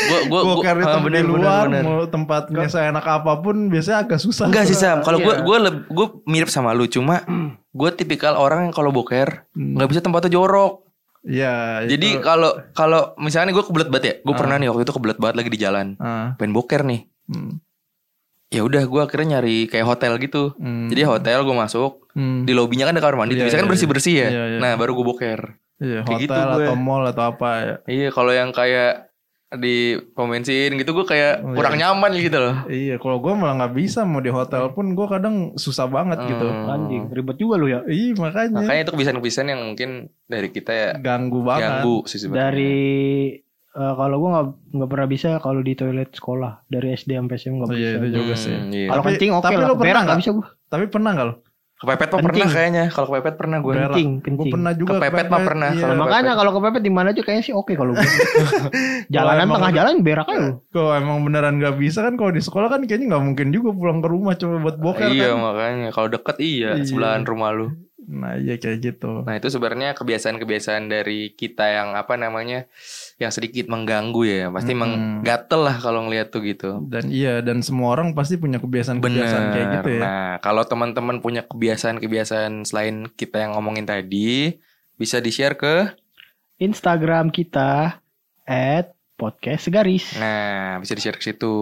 gue 0.07 0.19
gue 0.25 0.41
boker 0.41 0.75
itu 0.77 0.87
ah, 0.87 1.03
di 1.03 1.21
luar, 1.21 1.65
mau 1.77 2.03
tempatnya 2.03 2.65
saya 2.65 2.89
enak 2.89 3.03
apa 3.03 3.37
pun 3.37 3.67
biasanya 3.67 4.03
agak 4.03 4.17
susah. 4.17 4.47
Enggak 4.47 4.65
sih 4.65 4.73
Sam, 4.73 5.01
kalau 5.01 5.17
gue 5.17 5.33
Iya. 5.33 5.43
gue 5.43 5.57
gue 5.87 6.07
mirip 6.25 6.47
sama 6.47 6.71
lu, 6.71 6.85
cuma 6.85 7.21
gue 7.73 7.89
tipikal 7.91 8.33
orang 8.33 8.65
yang 8.65 8.73
kalau 8.73 8.89
boker 8.89 9.45
Hmm. 9.51 9.75
nggak 9.75 9.89
bisa 9.89 9.99
tempatnya 9.99 10.31
jorok. 10.31 10.87
Iya. 11.21 11.83
Jadi 11.85 12.07
itu- 12.13 12.21
kalau 12.21 12.55
kalau 12.71 13.01
misalnya 13.17 13.51
gue 13.51 13.61
kebelet 13.61 13.87
banget 13.87 14.03
ya, 14.03 14.13
gue 14.17 14.31
Ah. 14.31 14.37
pernah 14.37 14.55
nih 14.55 14.67
waktu 14.67 14.83
itu 14.83 14.93
kebelet 14.93 15.17
banget 15.17 15.35
lagi 15.35 15.49
di 15.49 15.59
jalan, 15.59 15.87
Ah, 15.97 16.33
pengen 16.33 16.51
boker 16.51 16.81
nih. 16.81 17.03
hmm, 17.27 17.59
Ya 18.47 18.63
udah 18.63 18.79
gue 18.81 19.01
akhirnya 19.01 19.37
nyari 19.37 19.67
kayak 19.67 19.83
hotel 19.85 20.15
gitu. 20.17 20.55
hmm, 20.55 20.87
Jadi 20.87 21.03
hotel 21.03 21.43
gue 21.43 21.51
masuk, 21.53 22.07
hmm, 22.15 22.47
di 22.47 22.55
lobbynya 22.55 22.87
kan 22.87 22.95
ada 22.95 23.03
kamar 23.03 23.19
mandi, 23.19 23.35
Iya, 23.35 23.43
biasanya 23.43 23.59
kan 23.59 23.67
iya, 23.67 23.73
bersih 23.75 23.87
bersih 23.87 24.15
ya. 24.15 24.27
Iya, 24.29 24.43
iya. 24.47 24.59
Nah 24.63 24.71
baru 24.73 24.95
gue 24.95 25.03
boker. 25.05 25.41
iya, 25.77 25.99
kayak 25.99 26.07
hotel 26.07 26.23
gitu 26.23 26.31
gue. 26.55 26.63
atau 26.63 26.75
mall 26.75 27.03
atau 27.05 27.23
apa 27.27 27.49
ya. 27.59 27.75
Iya 27.85 28.09
kalau 28.09 28.31
yang 28.31 28.49
kayak 28.49 29.06
di 29.49 29.77
pom 30.11 30.27
bensin 30.27 30.75
gitu 30.75 30.91
gue 30.91 31.05
kayak 31.05 31.39
Oh, 31.39 31.55
kurang 31.55 31.73
iya. 31.73 31.87
nyaman 31.87 32.11
gitu 32.13 32.35
loh. 32.35 32.67
Iya, 32.67 32.95
kalau 32.97 33.17
gue 33.17 33.31
malah 33.31 33.55
nggak 33.57 33.73
bisa 33.73 34.03
mau 34.03 34.19
di 34.19 34.27
hotel 34.27 34.69
pun 34.69 34.91
gue 34.91 35.07
kadang 35.07 35.35
susah 35.55 35.87
banget 35.87 36.19
gitu. 36.25 36.43
Hmm. 36.43 36.67
Anjing, 36.69 37.03
ribet 37.09 37.37
juga 37.37 37.55
lu 37.55 37.65
ya. 37.65 37.79
Iya 37.81 38.11
makanya, 38.17 38.51
Makanya 38.57 38.81
itu 38.81 38.91
kebiasaan-kebiasaan 38.91 39.47
yang 39.47 39.61
mungkin 39.65 39.89
dari 40.25 40.49
kita 40.49 40.71
ya 40.71 40.89
ganggu 40.97 41.39
banget. 41.41 41.63
ganggu 41.79 42.03
sih 42.03 42.19
sebenarnya. 42.19 42.43
Dari 42.43 42.75
eh, 43.69 43.93
kalau 43.95 44.15
gua 44.17 44.29
nggak 44.33 44.47
nggak 44.73 44.89
pernah 44.89 45.07
bisa 45.07 45.29
kalau 45.37 45.61
di 45.61 45.73
toilet 45.73 46.09
sekolah 46.09 46.65
dari 46.65 46.87
SD 46.91 47.13
sampai 47.13 47.35
SMA 47.37 47.55
nggak 47.55 47.69
Oh, 47.69 47.71
bisa. 47.71 47.85
iya, 47.85 47.91
itu 47.95 48.07
juga 48.11 48.33
Hmm, 48.33 48.41
sih. 48.41 48.55
iya. 48.73 48.87
Kalau 48.89 48.99
Tapi- 48.99 49.09
kencing 49.13 49.31
oke 49.31 49.45
tapi 49.45 49.55
lah. 49.55 49.63
lu 49.63 49.75
pernah 49.77 50.01
nggak 50.03 50.19
bisa 50.19 50.31
gua. 50.33 50.47
Tapi 50.67 50.83
pernah 50.87 51.11
nggak 51.13 51.23
lo? 51.25 51.35
Kepepet 51.77 52.09
mah 52.09 52.17
Kencing. 52.17 52.25
pernah 52.33 52.47
kayaknya. 52.49 52.83
Kalau 52.89 53.07
kepepet 53.07 53.35
pernah 53.37 53.57
gue. 53.59 53.69
Berak. 53.71 53.89
Kencing, 53.91 54.09
Gue 54.11 54.25
kencing. 54.25 54.49
pernah 54.49 54.71
juga. 54.73 54.89
Kepepet 54.93 55.25
mah 55.27 55.41
pernah, 55.43 55.69
Iya. 55.69 55.77
kalau 55.79 55.93
Nah, 55.93 56.01
makanya 56.01 56.31
kalau 56.33 56.51
kepepet 56.51 56.81
di 56.81 56.91
mana 56.91 57.07
aja 57.11 57.21
kayaknya 57.21 57.43
sih 57.43 57.53
oke 57.53 57.73
kalau 57.73 57.91
gua. 57.93 58.01
Jalanan 59.13 59.43
emang 59.43 59.57
tengah 59.59 59.73
jalan 59.75 59.93
berak 60.01 60.27
aja. 60.27 60.49
Kalau 60.73 60.91
emang 60.93 61.17
beneran 61.21 61.55
nggak 61.57 61.75
bisa 61.75 61.99
kan 62.01 62.13
kalau 62.13 62.29
di 62.29 62.39
sekolah 62.39 62.67
kan 62.67 62.81
kayaknya 62.83 63.07
nggak 63.09 63.23
mungkin 63.23 63.47
juga 63.49 63.69
pulang 63.71 63.99
ke 63.99 64.07
rumah 64.07 64.33
cuma 64.33 64.57
buat 64.59 64.77
boker 64.77 65.09
iya 65.09 65.31
kan. 65.31 65.39
makanya 65.39 65.87
kalau 65.89 66.07
deket 66.07 66.37
iya, 66.37 66.69
Iya. 66.75 66.83
sebelahan 66.83 67.23
rumah 67.23 67.49
lu. 67.51 67.67
Nah 68.07 68.39
iya 68.39 68.55
kayak 68.55 68.77
gitu. 68.79 69.27
Nah 69.27 69.35
itu 69.35 69.51
sebenarnya 69.51 69.91
kebiasaan-kebiasaan 69.99 70.87
dari 70.87 71.35
kita 71.35 71.67
yang 71.67 71.93
apa 71.99 72.15
namanya 72.15 72.71
yang 73.19 73.35
sedikit 73.35 73.67
mengganggu 73.67 74.23
ya. 74.23 74.47
Pasti 74.47 74.71
Mm-mm. 74.71 75.21
menggatel 75.21 75.61
lah 75.67 75.75
kalau 75.83 76.07
ngeliat 76.07 76.31
tuh 76.31 76.41
gitu. 76.47 76.79
Dan 76.87 77.11
iya 77.11 77.43
dan 77.43 77.59
semua 77.59 77.99
orang 77.99 78.15
pasti 78.15 78.39
punya 78.39 78.63
kebiasaan-kebiasaan 78.63 79.43
Bener. 79.43 79.53
kayak 79.53 79.67
gitu 79.83 79.89
ya. 79.99 80.01
Nah 80.01 80.31
kalau 80.39 80.63
teman-teman 80.63 81.19
punya 81.19 81.43
kebiasaan-kebiasaan 81.43 82.63
selain 82.63 83.11
kita 83.11 83.43
yang 83.43 83.59
ngomongin 83.59 83.83
tadi, 83.83 84.55
bisa 84.95 85.19
di 85.19 85.29
share 85.29 85.59
ke. 85.59 85.91
Instagram 86.57 87.29
kita 87.29 88.01
at 88.47 88.95
podcast 89.19 89.67
segaris. 89.67 90.15
Nah 90.15 90.79
bisa 90.79 90.95
di 90.95 91.01
share 91.03 91.19
ke 91.19 91.23
situ. 91.27 91.55